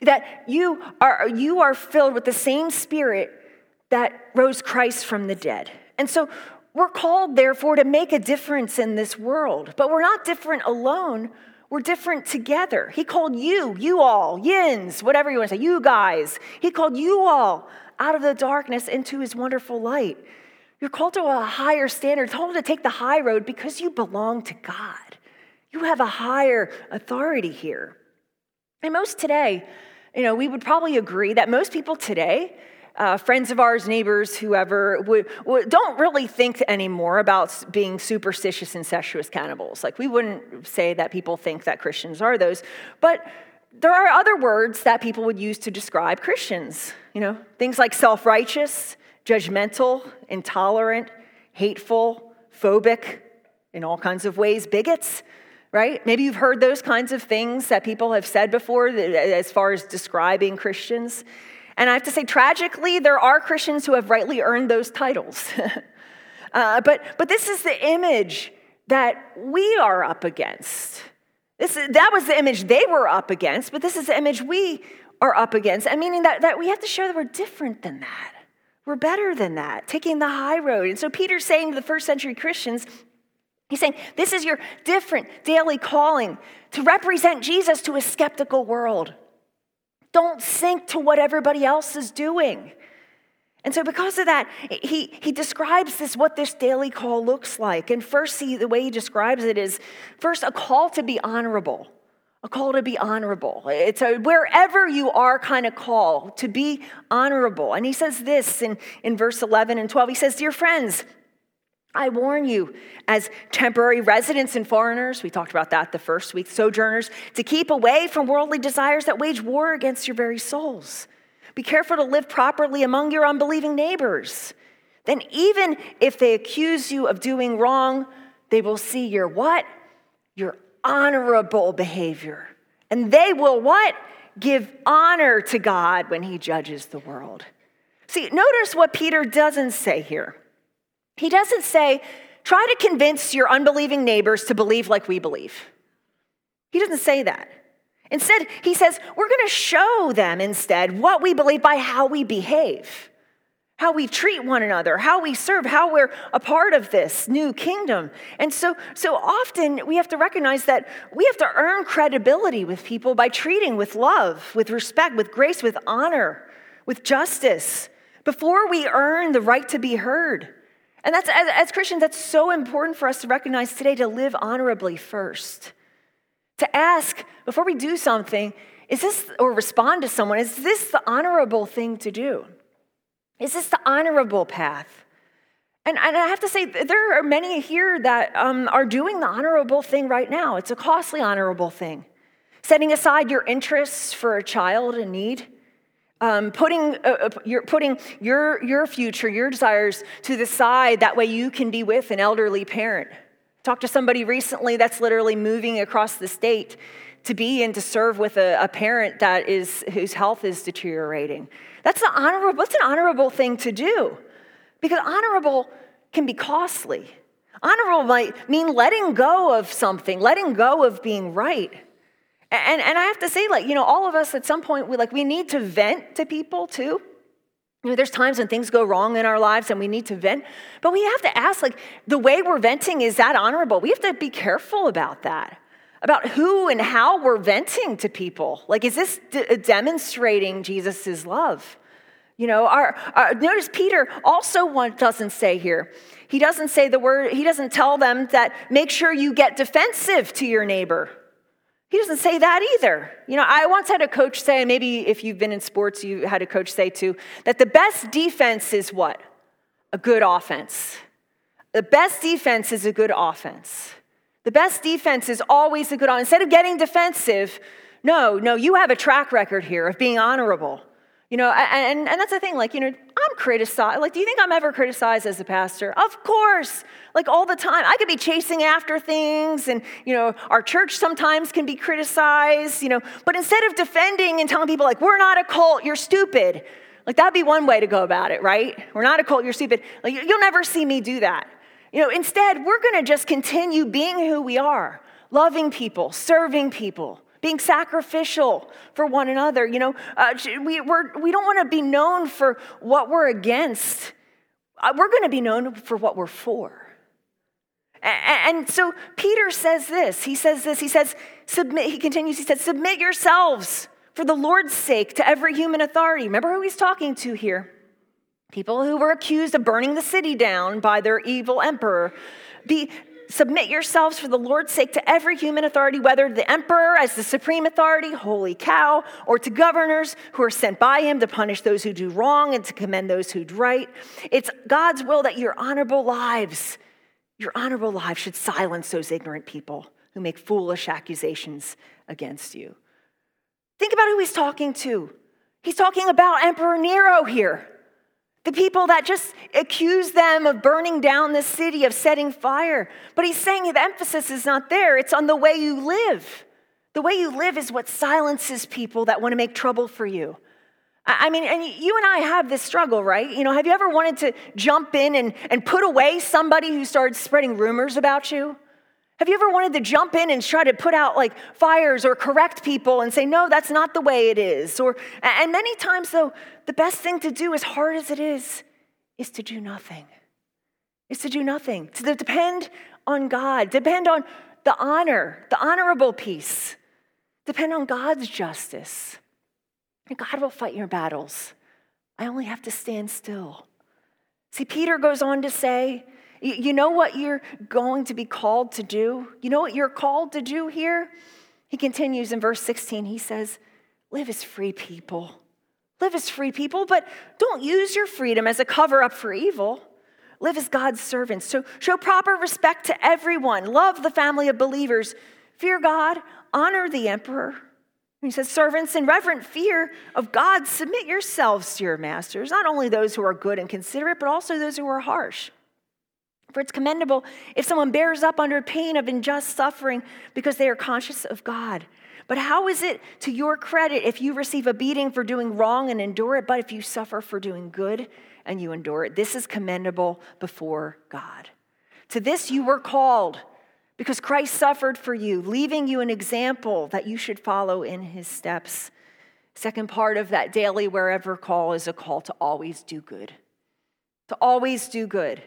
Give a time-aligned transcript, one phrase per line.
[0.00, 3.30] that you are, you are filled with the same spirit
[3.90, 5.70] that rose Christ from the dead.
[5.98, 6.28] And so
[6.74, 11.30] we're called, therefore, to make a difference in this world, but we're not different alone.
[11.68, 12.90] We're different together.
[12.94, 16.38] He called you, you all, yins, whatever you want to say, you guys.
[16.60, 20.18] He called you all out of the darkness into his wonderful light.
[20.82, 24.42] You're called to a higher standard, told to take the high road because you belong
[24.42, 25.16] to God.
[25.70, 27.96] You have a higher authority here.
[28.82, 29.64] And most today,
[30.12, 32.56] you know, we would probably agree that most people today
[32.96, 38.74] uh, friends of ours, neighbors, whoever, would, would, don't really think anymore about being superstitious,
[38.74, 39.82] incestuous cannibals.
[39.82, 42.62] Like, we wouldn't say that people think that Christians are those,
[43.00, 43.24] but
[43.72, 46.92] there are other words that people would use to describe Christians.
[47.14, 51.10] You know, things like self righteous, judgmental, intolerant,
[51.52, 53.20] hateful, phobic,
[53.72, 55.22] in all kinds of ways, bigots
[55.72, 56.04] right?
[56.04, 59.84] Maybe you've heard those kinds of things that people have said before as far as
[59.84, 61.24] describing Christians.
[61.78, 65.50] And I have to say, tragically, there are Christians who have rightly earned those titles.
[66.52, 68.52] uh, but, but this is the image
[68.88, 71.02] that we are up against.
[71.58, 74.84] This, that was the image they were up against, but this is the image we
[75.22, 75.86] are up against.
[75.86, 78.34] And meaning that, that we have to show that we're different than that.
[78.84, 80.88] We're better than that, taking the high road.
[80.88, 82.84] And so Peter's saying to the first century Christians,
[83.68, 86.36] he's saying, This is your different daily calling
[86.72, 89.14] to represent Jesus to a skeptical world.
[90.12, 92.72] Don't sink to what everybody else is doing.
[93.64, 94.48] And so, because of that,
[94.82, 97.90] he, he describes this, what this daily call looks like.
[97.90, 99.78] And first, he, the way he describes it is
[100.18, 101.86] first, a call to be honorable.
[102.44, 103.62] A call to be honorable.
[103.66, 107.74] It's a wherever you are kind of call to be honorable.
[107.74, 110.08] And he says this in, in verse 11 and 12.
[110.08, 111.04] He says, Dear friends,
[111.94, 112.74] I warn you,
[113.06, 117.70] as temporary residents and foreigners, we talked about that the first week, sojourners, to keep
[117.70, 121.06] away from worldly desires that wage war against your very souls.
[121.54, 124.54] Be careful to live properly among your unbelieving neighbors.
[125.04, 128.06] Then, even if they accuse you of doing wrong,
[128.50, 129.66] they will see your what?
[130.34, 132.48] Your honorable behavior.
[132.90, 133.94] And they will what?
[134.38, 137.44] Give honor to God when he judges the world.
[138.06, 140.36] See, notice what Peter doesn't say here.
[141.16, 142.02] He doesn't say,
[142.44, 145.54] try to convince your unbelieving neighbors to believe like we believe.
[146.70, 147.48] He doesn't say that.
[148.10, 152.24] Instead, he says, we're going to show them instead what we believe by how we
[152.24, 153.10] behave,
[153.82, 157.52] how we treat one another, how we serve, how we're a part of this new
[157.52, 158.12] kingdom.
[158.38, 162.84] And so, so often we have to recognize that we have to earn credibility with
[162.84, 166.48] people by treating with love, with respect, with grace, with honor,
[166.86, 167.88] with justice,
[168.22, 170.46] before we earn the right to be heard.
[171.02, 174.36] And that's, as, as Christians, that's so important for us to recognize today to live
[174.40, 175.72] honorably first.
[176.58, 178.52] To ask before we do something,
[178.88, 182.46] is this, or respond to someone, is this the honorable thing to do?
[183.42, 185.04] Is this the honorable path?
[185.84, 189.26] And, and I have to say, there are many here that um, are doing the
[189.26, 190.54] honorable thing right now.
[190.56, 192.04] It's a costly, honorable thing.
[192.62, 195.44] Setting aside your interests for a child in need,
[196.20, 201.16] um, putting, uh, uh, your, putting your, your future, your desires to the side, that
[201.16, 203.10] way you can be with an elderly parent.
[203.64, 206.76] Talked to somebody recently that's literally moving across the state
[207.24, 211.48] to be and to serve with a, a parent that is, whose health is deteriorating.
[211.82, 214.18] That's, an honorable, that's an honorable thing to do
[214.80, 215.68] because honorable
[216.12, 217.08] can be costly.
[217.62, 221.72] Honorable might mean letting go of something, letting go of being right.
[222.50, 224.88] And, and I have to say, like, you know, all of us at some point,
[224.88, 227.00] we like we need to vent to people too.
[227.84, 230.16] You know, there's times when things go wrong in our lives and we need to
[230.16, 230.44] vent,
[230.82, 233.80] but we have to ask, like, the way we're venting, is that honorable?
[233.80, 235.58] We have to be careful about that,
[236.02, 238.62] about who and how we're venting to people.
[238.68, 241.78] Like, is this d- demonstrating Jesus' love?
[242.36, 245.92] You know, our, our, notice Peter also one, doesn't say here.
[246.26, 250.32] He doesn't say the word, he doesn't tell them that make sure you get defensive
[250.34, 251.08] to your neighbor.
[251.88, 253.10] He doesn't say that either.
[253.28, 256.26] You know, I once had a coach say, maybe if you've been in sports, you
[256.26, 259.20] had a coach say too, that the best defense is what?
[259.92, 260.96] A good offense.
[261.72, 263.92] The best defense is a good offense.
[264.44, 266.22] The best defense is always a good offense.
[266.22, 267.60] Instead of getting defensive,
[268.02, 270.80] no, no, you have a track record here of being honorable.
[271.30, 274.02] You know, and, and that's the thing, like, you know, I'm criticized.
[274.02, 275.90] Like, do you think I'm ever criticized as a pastor?
[275.92, 277.84] Of course, like all the time.
[277.86, 282.82] I could be chasing after things, and, you know, our church sometimes can be criticized,
[282.82, 285.96] you know, but instead of defending and telling people, like, we're not a cult, you're
[285.96, 286.64] stupid,
[287.06, 288.84] like, that'd be one way to go about it, right?
[288.92, 289.80] We're not a cult, you're stupid.
[290.04, 291.48] Like, you'll never see me do that.
[291.92, 295.00] You know, instead, we're gonna just continue being who we are,
[295.30, 299.66] loving people, serving people being sacrificial for one another.
[299.66, 304.14] You know, uh, we, we're, we don't want to be known for what we're against.
[304.80, 306.86] Uh, we're going to be known for what we're for.
[308.00, 310.22] And, and so Peter says this.
[310.22, 310.80] He says this.
[310.80, 311.14] He says,
[311.46, 316.24] submit, he continues, he says, submit yourselves for the Lord's sake to every human authority.
[316.24, 317.70] Remember who he's talking to here?
[318.52, 322.14] People who were accused of burning the city down by their evil emperor.
[322.66, 322.90] Be,
[323.32, 327.22] Submit yourselves for the Lord's sake to every human authority, whether the emperor as the
[327.22, 331.82] supreme authority, holy cow, or to governors who are sent by him to punish those
[331.82, 333.88] who do wrong and to commend those who do right.
[334.30, 336.76] It's God's will that your honorable lives,
[337.38, 342.76] your honorable lives should silence those ignorant people who make foolish accusations against you.
[343.78, 345.10] Think about who he's talking to.
[345.62, 347.66] He's talking about Emperor Nero here.
[348.44, 352.90] The people that just accuse them of burning down the city, of setting fire.
[353.14, 356.44] But he's saying the emphasis is not there, it's on the way you live.
[356.94, 360.36] The way you live is what silences people that want to make trouble for you.
[361.04, 363.28] I mean, and you and I have this struggle, right?
[363.28, 366.84] You know, have you ever wanted to jump in and, and put away somebody who
[366.84, 368.56] started spreading rumors about you?
[369.22, 372.16] Have you ever wanted to jump in and try to put out like fires or
[372.16, 374.80] correct people and say, no, that's not the way it is?
[374.80, 376.32] Or, and many times, though,
[376.66, 378.64] the best thing to do, as hard as it is,
[379.18, 380.06] is to do nothing.
[381.08, 382.68] Is to do nothing, to depend
[383.06, 384.24] on God, depend on
[384.64, 386.74] the honor, the honorable peace,
[387.46, 389.18] depend on God's justice.
[390.08, 391.52] And God will fight your battles.
[392.18, 393.68] I only have to stand still.
[394.50, 396.06] See, Peter goes on to say,
[396.42, 399.28] you know what you're going to be called to do?
[399.40, 401.08] You know what you're called to do here?
[401.68, 403.04] He continues in verse 16.
[403.04, 403.58] He says,
[404.10, 405.40] Live as free people.
[406.00, 407.06] Live as free people, but
[407.38, 409.80] don't use your freedom as a cover up for evil.
[410.40, 411.46] Live as God's servants.
[411.46, 413.66] So show proper respect to everyone.
[413.66, 415.14] Love the family of believers.
[415.56, 416.18] Fear God.
[416.52, 417.54] Honor the emperor.
[418.20, 422.88] He says, Servants, in reverent fear of God, submit yourselves to your masters, not only
[422.88, 425.50] those who are good and considerate, but also those who are harsh.
[426.52, 427.24] For it's commendable
[427.56, 430.02] if someone bears up under pain of unjust suffering
[430.34, 431.86] because they are conscious of God.
[432.28, 435.90] But how is it to your credit if you receive a beating for doing wrong
[435.90, 438.08] and endure it, but if you suffer for doing good
[438.44, 439.16] and you endure it?
[439.16, 441.50] This is commendable before God.
[442.10, 443.38] To this you were called
[443.96, 448.26] because Christ suffered for you, leaving you an example that you should follow in his
[448.28, 448.90] steps.
[449.54, 453.32] Second part of that daily wherever call is a call to always do good.
[454.28, 455.42] To always do good.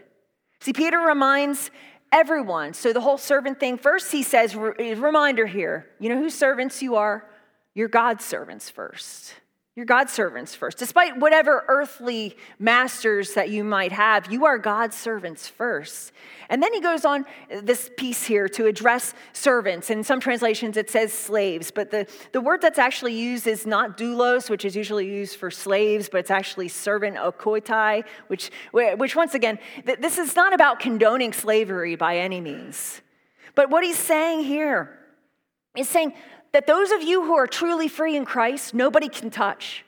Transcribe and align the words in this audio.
See, 0.60 0.74
Peter 0.74 1.00
reminds 1.00 1.72
everyone. 2.12 2.74
So 2.74 2.94
the 2.94 3.02
whole 3.02 3.18
servant 3.18 3.60
thing, 3.60 3.78
first 3.78 4.12
he 4.12 4.24
says, 4.24 4.56
reminder 4.56 5.46
here, 5.46 5.88
you 6.00 6.10
know 6.10 6.18
whose 6.18 6.34
servants 6.34 6.82
you 6.82 6.96
are? 6.96 7.26
You're 7.74 7.90
God's 7.90 8.24
servants 8.24 8.70
first. 8.70 9.34
You're 9.76 9.86
God's 9.86 10.14
servants 10.14 10.56
first. 10.56 10.78
Despite 10.78 11.18
whatever 11.18 11.66
earthly 11.68 12.38
masters 12.60 13.34
that 13.34 13.50
you 13.50 13.66
might 13.66 13.92
have, 13.92 14.32
you 14.32 14.46
are 14.46 14.58
God's 14.58 14.96
servants 14.96 15.50
first. 15.50 16.14
And 16.50 16.64
then 16.64 16.74
he 16.74 16.80
goes 16.80 17.04
on 17.04 17.26
this 17.50 17.90
piece 17.98 18.24
here 18.24 18.48
to 18.50 18.68
address 18.68 19.14
servants. 19.34 19.90
In 19.90 20.02
some 20.06 20.22
translations, 20.22 20.78
it 20.78 20.90
says 20.90 21.12
slaves, 21.12 21.72
but 21.72 21.92
the, 21.92 22.08
the 22.32 22.40
word 22.40 22.62
that's 22.62 22.80
actually 22.80 23.16
used 23.16 23.48
is 23.48 23.66
not 23.66 23.98
doulos, 23.98 24.50
which 24.50 24.64
is 24.64 24.78
usually 24.78 25.08
used 25.08 25.36
for 25.36 25.52
slaves, 25.52 26.08
but 26.10 26.20
it's 26.20 26.32
actually 26.32 26.70
servant 26.70 27.18
okoitai, 27.18 28.06
which, 28.28 28.52
which 28.72 29.16
once 29.16 29.34
again, 29.34 29.60
this 29.84 30.18
is 30.18 30.38
not 30.38 30.54
about 30.54 30.80
condoning 30.80 31.34
slavery 31.34 31.98
by 31.98 32.20
any 32.20 32.40
means. 32.40 33.02
But 33.56 33.70
what 33.70 33.84
he's 33.84 34.00
saying 34.00 34.46
here 34.46 34.98
is 35.76 35.90
saying, 35.90 36.14
that 36.56 36.68
those 36.68 36.92
of 36.92 37.04
you 37.04 37.22
who 37.26 37.36
are 37.36 37.48
truly 37.48 37.90
free 37.90 38.16
in 38.16 38.24
Christ, 38.24 38.74
nobody 38.74 39.10
can 39.10 39.30
touch. 39.30 39.84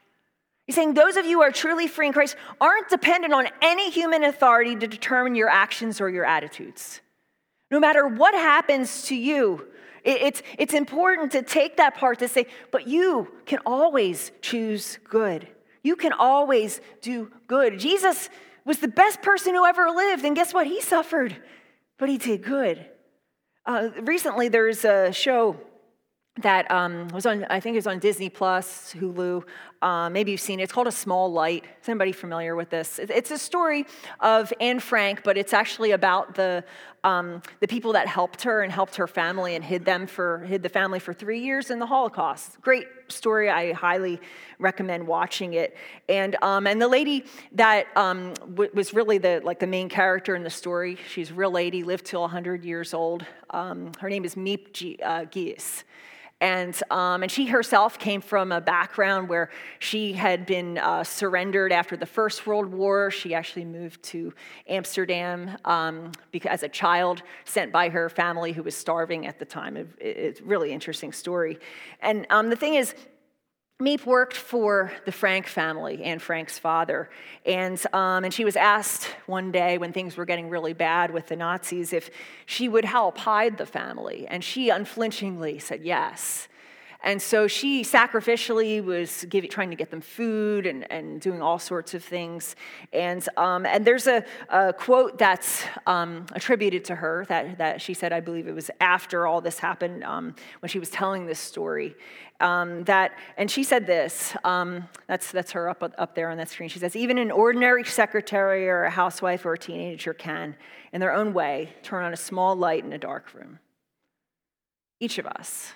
He's 0.66 0.76
saying 0.76 0.96
those 0.96 1.16
of 1.16 1.26
you 1.26 1.38
who 1.38 1.44
are 1.44 1.50
truly 1.50 1.88
free 1.88 2.08
in 2.08 2.12
Christ 2.12 2.36
aren't 2.60 2.90
dependent 2.90 3.34
on 3.34 3.48
any 3.62 3.90
human 3.90 4.26
authority 4.26 4.76
to 4.76 4.86
determine 4.86 5.34
your 5.34 5.48
actions 5.48 6.02
or 6.02 6.10
your 6.10 6.26
attitudes. 6.26 7.00
No 7.72 7.80
matter 7.80 8.06
what 8.06 8.34
happens 8.34 9.04
to 9.04 9.16
you, 9.16 9.66
it's, 10.04 10.44
it's 10.58 10.74
important 10.74 11.32
to 11.32 11.42
take 11.42 11.78
that 11.78 11.96
part 11.96 12.20
to 12.20 12.28
say, 12.28 12.48
but 12.70 12.86
you 12.86 13.32
can 13.46 13.60
always 13.66 14.34
choose 14.42 15.00
good. 15.10 15.48
You 15.84 15.96
can 15.96 16.12
always 16.12 16.82
do 17.02 17.32
good. 17.48 17.80
Jesus 17.80 18.30
was 18.66 18.80
the 18.80 18.90
best 18.90 19.22
person 19.22 19.56
who 19.56 19.66
ever 19.66 19.90
lived, 19.90 20.26
and 20.26 20.36
guess 20.36 20.54
what? 20.54 20.68
He 20.68 20.82
suffered. 20.82 21.34
but 21.98 22.10
he 22.10 22.18
did 22.18 22.44
good. 22.44 22.86
Uh, 23.66 23.88
recently, 24.02 24.50
there's 24.50 24.84
a 24.84 25.14
show 25.14 25.56
that 26.40 26.70
um, 26.72 27.08
was 27.10 27.26
on, 27.26 27.46
I 27.46 27.60
think 27.60 27.74
it 27.74 27.78
was 27.78 27.88
on 27.88 28.00
Disney 28.00 28.30
Plus, 28.30 28.94
Hulu. 28.98 29.44
Uh, 29.82 30.10
maybe 30.10 30.32
you've 30.32 30.42
seen 30.42 30.60
it. 30.60 30.64
It's 30.64 30.72
called 30.72 30.88
A 30.88 30.92
Small 30.92 31.32
Light. 31.32 31.66
Is 31.82 31.90
anybody 31.90 32.12
familiar 32.12 32.56
with 32.56 32.70
this? 32.70 33.00
It's 33.00 33.32
a 33.32 33.38
story 33.38 33.86
of 34.20 34.52
Anne 34.60 34.80
Frank, 34.80 35.24
but 35.24 35.38
it's 35.38 35.54
actually 35.54 35.92
about 35.92 36.36
the, 36.36 36.64
um, 37.04 37.42
the 37.60 37.68
people 37.68 37.94
that 37.94 38.08
helped 38.08 38.44
her 38.44 38.64
and 38.64 38.72
helped 38.72 38.96
her 38.96 39.08
family 39.08 39.56
and 39.56 39.64
hid 39.64 39.86
them 39.86 40.08
for 40.08 40.40
hid 40.40 40.64
the 40.64 40.70
family 40.70 41.00
for 41.00 41.14
three 41.14 41.40
years 41.40 41.70
in 41.70 41.80
the 41.80 41.86
Holocaust. 41.86 42.60
Great 42.62 42.88
story. 43.08 43.50
I 43.50 43.74
highly 43.74 44.20
recommend 44.60 45.06
watching 45.06 45.54
it. 45.54 45.78
And 46.10 46.36
um, 46.42 46.66
and 46.66 46.82
the 46.82 46.88
lady 46.88 47.26
that 47.54 47.86
um, 47.96 48.34
w- 48.34 48.72
was 48.74 48.94
really 48.94 49.20
the 49.20 49.42
like 49.44 49.60
the 49.60 49.68
main 49.68 49.90
character 49.90 50.36
in 50.36 50.44
the 50.44 50.50
story. 50.50 50.98
She's 51.08 51.30
a 51.30 51.34
real 51.36 51.52
lady, 51.52 51.84
lived 51.84 52.06
till 52.06 52.22
100 52.22 52.66
years 52.66 52.94
old. 52.94 53.26
Um, 53.52 53.92
her 54.00 54.10
name 54.10 54.26
is 54.26 54.36
Miep 54.36 54.74
G- 54.74 55.00
uh, 55.04 55.26
Gies. 55.26 55.84
And, 56.40 56.80
um, 56.92 57.24
and 57.24 57.32
she 57.32 57.48
herself 57.48 57.98
came 57.98 58.22
from 58.22 58.52
a 58.52 58.62
background 58.62 59.28
where 59.28 59.50
she 59.80 60.14
had 60.14 60.46
been 60.46 60.78
uh, 60.78 61.04
surrendered 61.04 61.72
after 61.72 61.98
the 61.98 62.06
First 62.06 62.46
World 62.46 62.68
War. 62.68 63.10
She 63.10 63.34
actually 63.34 63.66
moved 63.66 64.04
to 64.04 64.34
Amsterdam 64.68 65.58
um, 65.66 66.12
because, 66.32 66.52
as 66.52 66.64
a 66.64 66.70
child, 66.70 67.24
sent 67.46 67.72
by 67.72 67.90
her 67.90 68.08
family 68.08 68.52
who 68.52 68.62
was 68.62 68.76
starving 68.76 69.26
at 69.26 69.40
the 69.40 69.46
time. 69.46 69.78
It's 70.00 70.40
a 70.40 70.44
really 70.44 70.72
interesting 70.72 71.12
story. 71.12 71.58
And 72.02 72.28
um, 72.30 72.52
the 72.52 72.56
thing 72.56 72.76
is, 72.76 72.94
Miep 73.80 74.08
worked 74.08 74.36
for 74.36 74.92
the 75.06 75.12
Frank 75.12 75.46
family 75.46 76.04
and 76.04 76.20
Frank's 76.20 76.58
father. 76.58 77.12
And, 77.46 77.80
um, 77.94 78.24
and 78.24 78.34
she 78.34 78.44
was 78.44 78.56
asked 78.56 79.06
one 79.28 79.52
day 79.52 79.78
when 79.78 79.94
things 79.94 80.18
were 80.18 80.26
getting 80.26 80.50
really 80.50 80.74
bad 80.74 81.12
with 81.12 81.28
the 81.28 81.36
Nazis 81.36 81.94
if 81.94 82.10
she 82.48 82.68
would 82.68 82.86
help 82.86 83.20
hide 83.20 83.60
the 83.60 83.68
family. 83.68 84.26
And 84.28 84.44
she 84.44 84.70
unflinchingly 84.70 85.60
said 85.60 85.84
yes. 85.84 86.48
And 87.04 87.22
so 87.22 87.48
she 87.48 87.84
sacrificially 87.84 88.84
was 88.84 89.26
giving, 89.30 89.50
trying 89.50 89.70
to 89.70 89.76
get 89.76 89.92
them 89.92 90.02
food 90.02 90.66
and, 90.66 90.92
and 90.92 91.22
doing 91.22 91.42
all 91.42 91.60
sorts 91.60 91.94
of 91.94 92.04
things. 92.04 92.56
And, 92.92 93.28
um, 93.38 93.66
and 93.66 93.86
there's 93.86 94.08
a, 94.08 94.26
a 94.50 94.74
quote 94.74 95.18
that's 95.18 95.64
um, 95.86 96.26
attributed 96.34 96.84
to 96.86 96.96
her 96.96 97.26
that, 97.30 97.60
that 97.60 97.82
she 97.82 97.94
said, 97.94 98.12
I 98.12 98.20
believe 98.20 98.48
it 98.48 98.56
was 98.56 98.72
after 98.82 99.28
all 99.28 99.42
this 99.42 99.60
happened, 99.60 100.04
um, 100.04 100.36
when 100.60 100.70
she 100.70 100.80
was 100.80 100.90
telling 100.90 101.28
this 101.28 101.40
story. 101.40 101.96
Um, 102.40 102.84
that, 102.84 103.18
and 103.38 103.50
she 103.50 103.64
said 103.64 103.88
this, 103.88 104.36
um, 104.44 104.88
that's, 105.08 105.32
that's 105.32 105.52
her 105.52 105.70
up, 105.70 105.84
up 105.98 106.16
there 106.16 106.30
on 106.30 106.38
that 106.38 106.50
screen. 106.50 106.70
She 106.70 106.80
says, 106.80 106.96
even 106.96 107.18
an 107.18 107.32
ordinary 107.32 107.84
secretary 107.84 108.68
or 108.68 108.84
a 108.84 108.92
housewife 108.92 109.46
or 109.46 109.54
a 109.54 109.58
teenager 109.58 110.14
can, 110.14 110.56
in 110.92 111.00
their 111.00 111.14
own 111.14 111.34
way, 111.34 111.74
turn 111.84 112.04
on 112.04 112.14
a 112.14 112.18
small 112.18 112.56
light 112.56 112.84
in 112.84 112.94
a 112.94 112.98
dark 112.98 113.34
room. 113.34 113.60
Each 115.00 115.20
of 115.20 115.28
us 115.28 115.74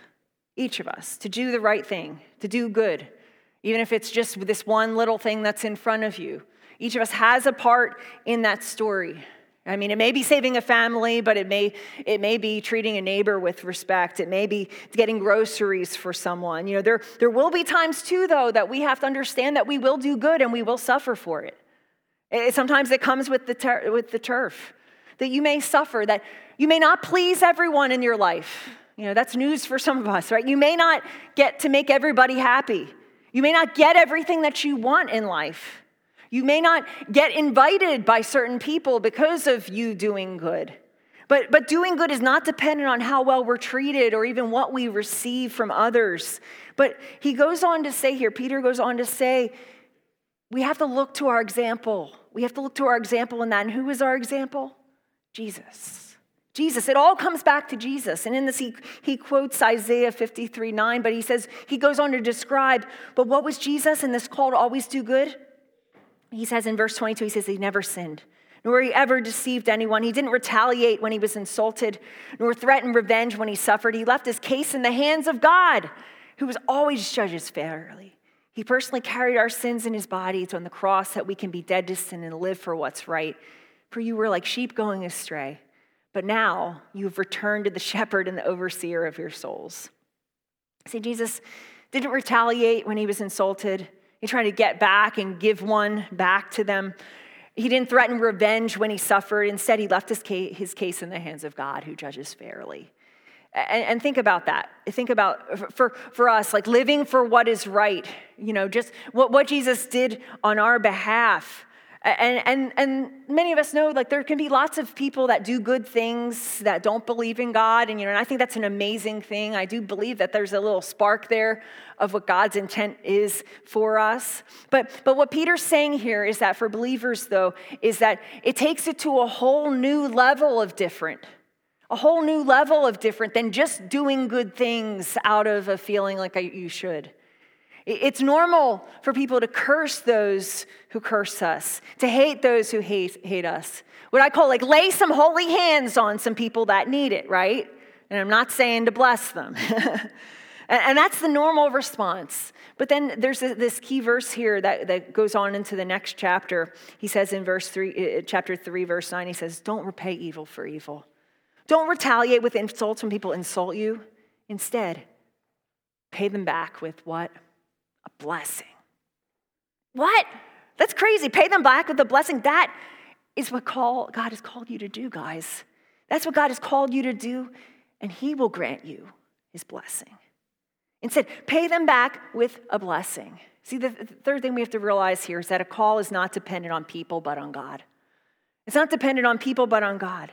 each 0.62 0.80
of 0.80 0.88
us, 0.88 1.17
to 1.17 1.30
do 1.30 1.52
the 1.52 1.60
right 1.60 1.86
thing, 1.86 2.21
to 2.39 2.47
do 2.47 2.69
good, 2.69 3.08
even 3.63 3.82
if 3.82 3.91
it's 3.91 4.12
just 4.12 4.39
this 4.45 4.65
one 4.65 4.95
little 4.95 5.17
thing 5.17 5.43
that's 5.43 5.63
in 5.63 5.76
front 5.76 6.04
of 6.04 6.17
you. 6.17 6.43
Each 6.80 6.95
of 6.95 7.02
us 7.02 7.12
has 7.12 7.45
a 7.45 7.54
part 7.54 8.00
in 8.26 8.43
that 8.43 8.63
story. 8.63 9.24
I 9.65 9.76
mean, 9.76 9.91
it 9.91 9.97
may 9.97 10.12
be 10.12 10.24
saving 10.24 10.58
a 10.58 10.62
family, 10.62 11.21
but 11.21 11.38
it 11.38 11.47
may, 11.47 11.74
it 12.06 12.19
may 12.19 12.38
be 12.39 12.62
treating 12.62 12.97
a 12.97 13.02
neighbor 13.02 13.39
with 13.39 13.63
respect. 13.63 14.19
It 14.19 14.28
may 14.28 14.47
be 14.47 14.69
getting 14.93 15.19
groceries 15.19 15.95
for 15.95 16.13
someone. 16.13 16.67
You 16.67 16.78
know, 16.78 16.82
there, 16.82 17.02
there 17.19 17.30
will 17.30 17.52
be 17.52 17.63
times 17.63 18.02
too, 18.02 18.26
though, 18.26 18.52
that 18.52 18.69
we 18.69 18.82
have 18.82 19.00
to 19.02 19.06
understand 19.06 19.56
that 19.58 19.67
we 19.67 19.78
will 19.78 19.97
do 19.97 20.17
good 20.17 20.41
and 20.41 20.52
we 20.52 20.63
will 20.63 20.80
suffer 20.80 21.15
for 21.15 21.43
it. 21.43 21.56
it 22.32 22.56
sometimes 22.56 22.89
it 22.89 23.02
comes 23.02 23.30
with 23.30 23.45
the, 23.45 23.54
ter- 23.54 23.91
with 23.91 24.10
the 24.10 24.17
turf, 24.17 24.74
that 25.19 25.30
you 25.30 25.43
may 25.43 25.60
suffer, 25.60 26.04
that 26.08 26.24
you 26.58 26.67
may 26.67 26.80
not 26.80 27.04
please 27.04 27.43
everyone 27.43 27.91
in 27.91 28.02
your 28.02 28.17
life. 28.17 28.69
You 28.97 29.06
know, 29.06 29.13
that's 29.13 29.36
news 29.36 29.65
for 29.65 29.80
some 29.80 29.99
of 29.99 30.08
us, 30.08 30.32
right? 30.32 30.47
You 30.47 30.58
may 30.58 30.75
not 30.75 31.04
get 31.36 31.60
to 31.62 31.69
make 31.69 31.89
everybody 31.89 32.38
happy. 32.38 32.88
You 33.32 33.41
may 33.41 33.51
not 33.51 33.75
get 33.75 33.95
everything 33.95 34.41
that 34.41 34.63
you 34.63 34.75
want 34.75 35.10
in 35.10 35.25
life. 35.25 35.82
You 36.30 36.43
may 36.43 36.62
not 36.62 36.86
get 37.12 37.32
invited 37.32 38.06
by 38.06 38.21
certain 38.21 38.60
people 38.60 38.99
because 38.99 39.47
of 39.47 39.67
you 39.69 39.95
doing 39.95 40.38
good. 40.38 40.73
But, 41.27 41.49
but 41.49 41.67
doing 41.67 41.95
good 41.95 42.12
is 42.12 42.21
not 42.21 42.43
dependent 42.43 42.89
on 42.89 42.99
how 42.99 43.23
well 43.23 43.43
we're 43.43 43.58
treated 43.58 44.13
or 44.13 44.25
even 44.25 44.51
what 44.51 44.73
we 44.73 44.89
receive 44.89 45.54
from 45.54 45.71
others. 45.71 46.41
But 46.75 46.97
he 47.21 47.34
goes 47.34 47.63
on 47.63 47.84
to 47.86 47.91
say 47.91 48.15
here, 48.17 48.32
Peter 48.32 48.60
goes 48.60 48.82
on 48.82 48.97
to 48.97 49.06
say, 49.06 49.54
we 50.49 50.62
have 50.62 50.77
to 50.80 50.86
look 50.86 51.13
to 51.15 51.27
our 51.27 51.39
example. 51.39 52.13
We 52.34 52.41
have 52.41 52.54
to 52.56 52.62
look 52.62 52.75
to 52.75 52.86
our 52.86 52.97
example 52.97 53.43
in 53.43 53.49
that. 53.49 53.62
And 53.62 53.71
who 53.71 53.89
is 53.89 54.01
our 54.01 54.15
example? 54.15 54.75
Jesus. 55.34 56.11
Jesus. 56.53 56.89
It 56.89 56.97
all 56.97 57.15
comes 57.15 57.43
back 57.43 57.69
to 57.69 57.77
Jesus. 57.77 58.25
And 58.25 58.35
in 58.35 58.45
this, 58.45 58.57
he, 58.57 58.75
he 59.01 59.15
quotes 59.15 59.61
Isaiah 59.61 60.11
53 60.11 60.71
9, 60.71 61.01
but 61.01 61.13
he 61.13 61.21
says, 61.21 61.47
he 61.67 61.77
goes 61.77 61.99
on 61.99 62.11
to 62.11 62.19
describe, 62.19 62.85
but 63.15 63.27
what 63.27 63.43
was 63.43 63.57
Jesus 63.57 64.03
in 64.03 64.11
this 64.11 64.27
call 64.27 64.51
to 64.51 64.57
always 64.57 64.87
do 64.87 65.01
good? 65.01 65.35
He 66.29 66.45
says 66.45 66.65
in 66.65 66.75
verse 66.75 66.95
22, 66.95 67.25
he 67.25 67.29
says, 67.29 67.45
he 67.45 67.57
never 67.57 67.81
sinned, 67.81 68.23
nor 68.65 68.81
he 68.81 68.93
ever 68.93 69.21
deceived 69.21 69.69
anyone. 69.69 70.03
He 70.03 70.11
didn't 70.11 70.31
retaliate 70.31 71.01
when 71.01 71.11
he 71.11 71.19
was 71.19 71.35
insulted, 71.35 71.99
nor 72.39 72.53
threaten 72.53 72.93
revenge 72.93 73.37
when 73.37 73.47
he 73.47 73.55
suffered. 73.55 73.95
He 73.95 74.05
left 74.05 74.25
his 74.25 74.39
case 74.39 74.73
in 74.73 74.81
the 74.81 74.91
hands 74.91 75.27
of 75.27 75.39
God, 75.41 75.89
who 76.37 76.47
was 76.47 76.57
always 76.67 77.11
judges 77.11 77.49
fairly. 77.49 78.17
He 78.53 78.65
personally 78.65 79.01
carried 79.01 79.37
our 79.37 79.49
sins 79.49 79.85
in 79.85 79.93
his 79.93 80.05
body 80.05 80.45
on 80.53 80.65
the 80.65 80.69
cross 80.69 81.13
that 81.13 81.27
we 81.27 81.35
can 81.35 81.49
be 81.49 81.61
dead 81.61 81.87
to 81.87 81.95
sin 81.95 82.23
and 82.23 82.37
live 82.37 82.59
for 82.59 82.75
what's 82.75 83.07
right. 83.07 83.37
For 83.89 84.01
you 84.01 84.17
were 84.17 84.27
like 84.27 84.43
sheep 84.43 84.75
going 84.75 85.05
astray 85.05 85.59
but 86.13 86.26
now 86.26 86.82
you've 86.93 87.17
returned 87.17 87.65
to 87.65 87.71
the 87.71 87.80
shepherd 87.91 88.28
and 88.28 88.38
the 88.38 88.45
overseer 88.45 89.06
of 89.06 89.17
your 89.17 89.30
souls. 89.30 89.89
See, 90.88 91.00
Jesus 91.00 91.41
didn't 91.91 92.12
retaliate 92.12 92.88
when 92.88 92.97
he 92.97 93.06
was 93.06 93.21
insulted. 93.21 93.88
He 94.19 94.28
tried 94.28 94.43
to 94.43 94.52
get 94.52 94.80
back 94.80 95.17
and 95.17 95.39
give 95.39 95.62
one 95.62 96.06
back 96.12 96.52
to 96.52 96.63
them. 96.63 96.93
He 97.56 97.67
didn't 97.67 97.89
threaten 97.89 98.19
revenge 98.19 98.78
when 98.78 98.89
he 98.89 98.97
suffered. 98.97 99.43
Instead, 99.43 99.80
he 99.80 99.88
left 99.88 100.10
his 100.10 100.24
case, 100.24 100.56
his 100.56 100.74
case 100.74 101.04
in 101.04 101.10
the 101.10 101.19
hands 101.19 101.43
of 101.43 101.56
God 101.56 101.84
who 101.84 101.95
judges 101.95 102.34
fairly. 102.34 102.91
And, 103.54 103.84
and, 103.84 104.02
think 104.02 104.17
about 104.17 104.45
that. 104.45 104.69
Think 104.88 105.10
about 105.10 105.74
for, 105.74 105.89
for 106.13 106.30
us, 106.30 106.54
like 106.54 106.67
living 106.67 107.04
for 107.04 107.26
what 107.26 107.50
is 107.50 107.67
right, 107.67 108.08
you 108.38 108.54
know, 108.54 108.69
just 108.69 108.93
what, 109.12 109.32
what 109.32 109.47
Jesus 109.47 109.86
did 109.88 110.21
on 110.41 110.58
our 110.58 110.80
behalf. 110.80 111.65
And, 112.03 112.41
and, 112.47 112.73
and 112.77 113.11
many 113.27 113.51
of 113.51 113.59
us 113.59 113.75
know 113.75 113.89
like 113.91 114.09
there 114.09 114.23
can 114.23 114.37
be 114.37 114.49
lots 114.49 114.79
of 114.79 114.95
people 114.95 115.27
that 115.27 115.43
do 115.43 115.59
good 115.59 115.87
things 115.87 116.57
that 116.59 116.81
don't 116.81 117.05
believe 117.05 117.39
in 117.39 117.51
God. 117.51 117.91
And, 117.91 117.99
you 117.99 118.07
know, 118.07 118.11
and 118.11 118.17
I 118.17 118.23
think 118.23 118.39
that's 118.39 118.55
an 118.55 118.63
amazing 118.63 119.21
thing. 119.21 119.55
I 119.55 119.65
do 119.65 119.81
believe 119.81 120.17
that 120.17 120.33
there's 120.33 120.53
a 120.53 120.59
little 120.59 120.81
spark 120.81 121.29
there 121.29 121.61
of 121.99 122.13
what 122.13 122.25
God's 122.25 122.55
intent 122.55 122.97
is 123.03 123.43
for 123.65 123.99
us. 123.99 124.41
But, 124.71 124.89
but 125.03 125.15
what 125.15 125.29
Peter's 125.29 125.61
saying 125.61 125.93
here 125.93 126.25
is 126.25 126.39
that 126.39 126.55
for 126.55 126.69
believers, 126.69 127.27
though, 127.27 127.53
is 127.83 127.99
that 127.99 128.19
it 128.41 128.55
takes 128.55 128.87
it 128.87 128.97
to 128.99 129.19
a 129.19 129.27
whole 129.27 129.69
new 129.69 130.07
level 130.07 130.59
of 130.59 130.75
different 130.75 131.21
a 131.91 131.95
whole 131.97 132.21
new 132.21 132.41
level 132.41 132.87
of 132.87 133.01
different 133.01 133.33
than 133.33 133.51
just 133.51 133.89
doing 133.89 134.29
good 134.29 134.55
things 134.55 135.17
out 135.25 135.45
of 135.45 135.67
a 135.67 135.77
feeling 135.77 136.17
like 136.17 136.35
you 136.37 136.69
should. 136.69 137.11
It's 137.86 138.22
normal 138.22 138.86
for 139.02 139.12
people 139.12 139.39
to 139.39 139.48
curse 139.48 140.00
those 140.00 140.65
who 140.89 141.00
curse 141.00 141.41
us, 141.41 141.82
to 142.00 142.08
hate 142.08 142.41
those 142.41 142.72
who 142.72 142.80
hate, 142.80 143.26
hate 143.26 143.46
us. 143.46 143.84
What 144.12 144.22
I 144.22 144.30
call 144.30 144.50
like 144.50 144.62
lay 144.62 144.91
some 144.91 145.12
holy 145.12 145.48
hands 145.48 145.98
on 145.98 146.20
some 146.20 146.36
people 146.36 146.65
that 146.65 146.89
need 146.89 147.12
it, 147.12 147.30
right? 147.30 147.67
And 148.10 148.20
I'm 148.20 148.30
not 148.30 148.52
saying 148.52 148.86
to 148.86 148.91
bless 148.91 149.32
them. 149.32 149.56
and 150.70 150.98
that's 150.98 151.22
the 151.22 151.30
normal 151.30 151.72
response. 151.72 152.54
But 152.78 152.89
then 152.89 153.15
there's 153.20 153.39
this 153.39 153.80
key 153.80 154.00
verse 154.00 154.32
here 154.32 154.60
that, 154.62 154.88
that 154.88 155.13
goes 155.13 155.34
on 155.34 155.56
into 155.56 155.76
the 155.76 155.86
next 155.86 156.17
chapter. 156.17 156.74
He 156.98 157.08
says 157.08 157.32
in 157.34 157.44
verse 157.44 157.70
3, 157.70 158.17
uh, 158.17 158.22
chapter 158.26 158.56
3, 158.56 158.84
verse 158.84 159.12
9, 159.12 159.28
he 159.28 159.34
says, 159.34 159.60
Don't 159.60 159.86
repay 159.86 160.13
evil 160.13 160.46
for 160.46 160.65
evil. 160.65 161.06
Don't 161.67 161.88
retaliate 161.88 162.44
with 162.44 162.56
insults 162.56 163.02
when 163.02 163.10
people 163.10 163.32
insult 163.32 163.76
you. 163.76 164.02
Instead, 164.50 165.04
pay 166.12 166.28
them 166.28 166.44
back 166.44 166.82
with 166.82 167.06
what? 167.06 167.32
Blessing. 168.21 168.67
What? 169.93 170.25
That's 170.77 170.93
crazy. 170.93 171.29
Pay 171.29 171.47
them 171.47 171.63
back 171.63 171.88
with 171.88 171.99
a 171.99 172.05
blessing. 172.05 172.41
That 172.41 172.73
is 173.36 173.51
what 173.51 173.65
call, 173.65 174.10
God 174.12 174.29
has 174.29 174.41
called 174.41 174.69
you 174.69 174.77
to 174.79 174.88
do, 174.88 175.10
guys. 175.10 175.63
That's 176.10 176.25
what 176.25 176.36
God 176.36 176.49
has 176.49 176.60
called 176.60 176.93
you 176.93 177.03
to 177.03 177.13
do, 177.13 177.49
and 177.99 178.12
He 178.12 178.36
will 178.36 178.49
grant 178.49 178.86
you 178.86 179.10
His 179.51 179.63
blessing. 179.63 180.17
Instead, 181.01 181.27
pay 181.47 181.67
them 181.67 181.86
back 181.86 182.21
with 182.34 182.60
a 182.69 182.77
blessing. 182.77 183.39
See, 183.63 183.77
the 183.77 183.91
third 184.23 184.41
thing 184.41 184.55
we 184.55 184.62
have 184.62 184.69
to 184.71 184.79
realize 184.79 185.23
here 185.23 185.39
is 185.39 185.47
that 185.47 185.62
a 185.62 185.65
call 185.65 185.99
is 185.99 186.12
not 186.12 186.31
dependent 186.31 186.73
on 186.73 186.84
people, 186.84 187.21
but 187.21 187.38
on 187.38 187.51
God. 187.51 187.84
It's 188.67 188.75
not 188.75 188.89
dependent 188.89 189.25
on 189.25 189.38
people, 189.38 189.67
but 189.67 189.84
on 189.84 189.97
God. 189.97 190.31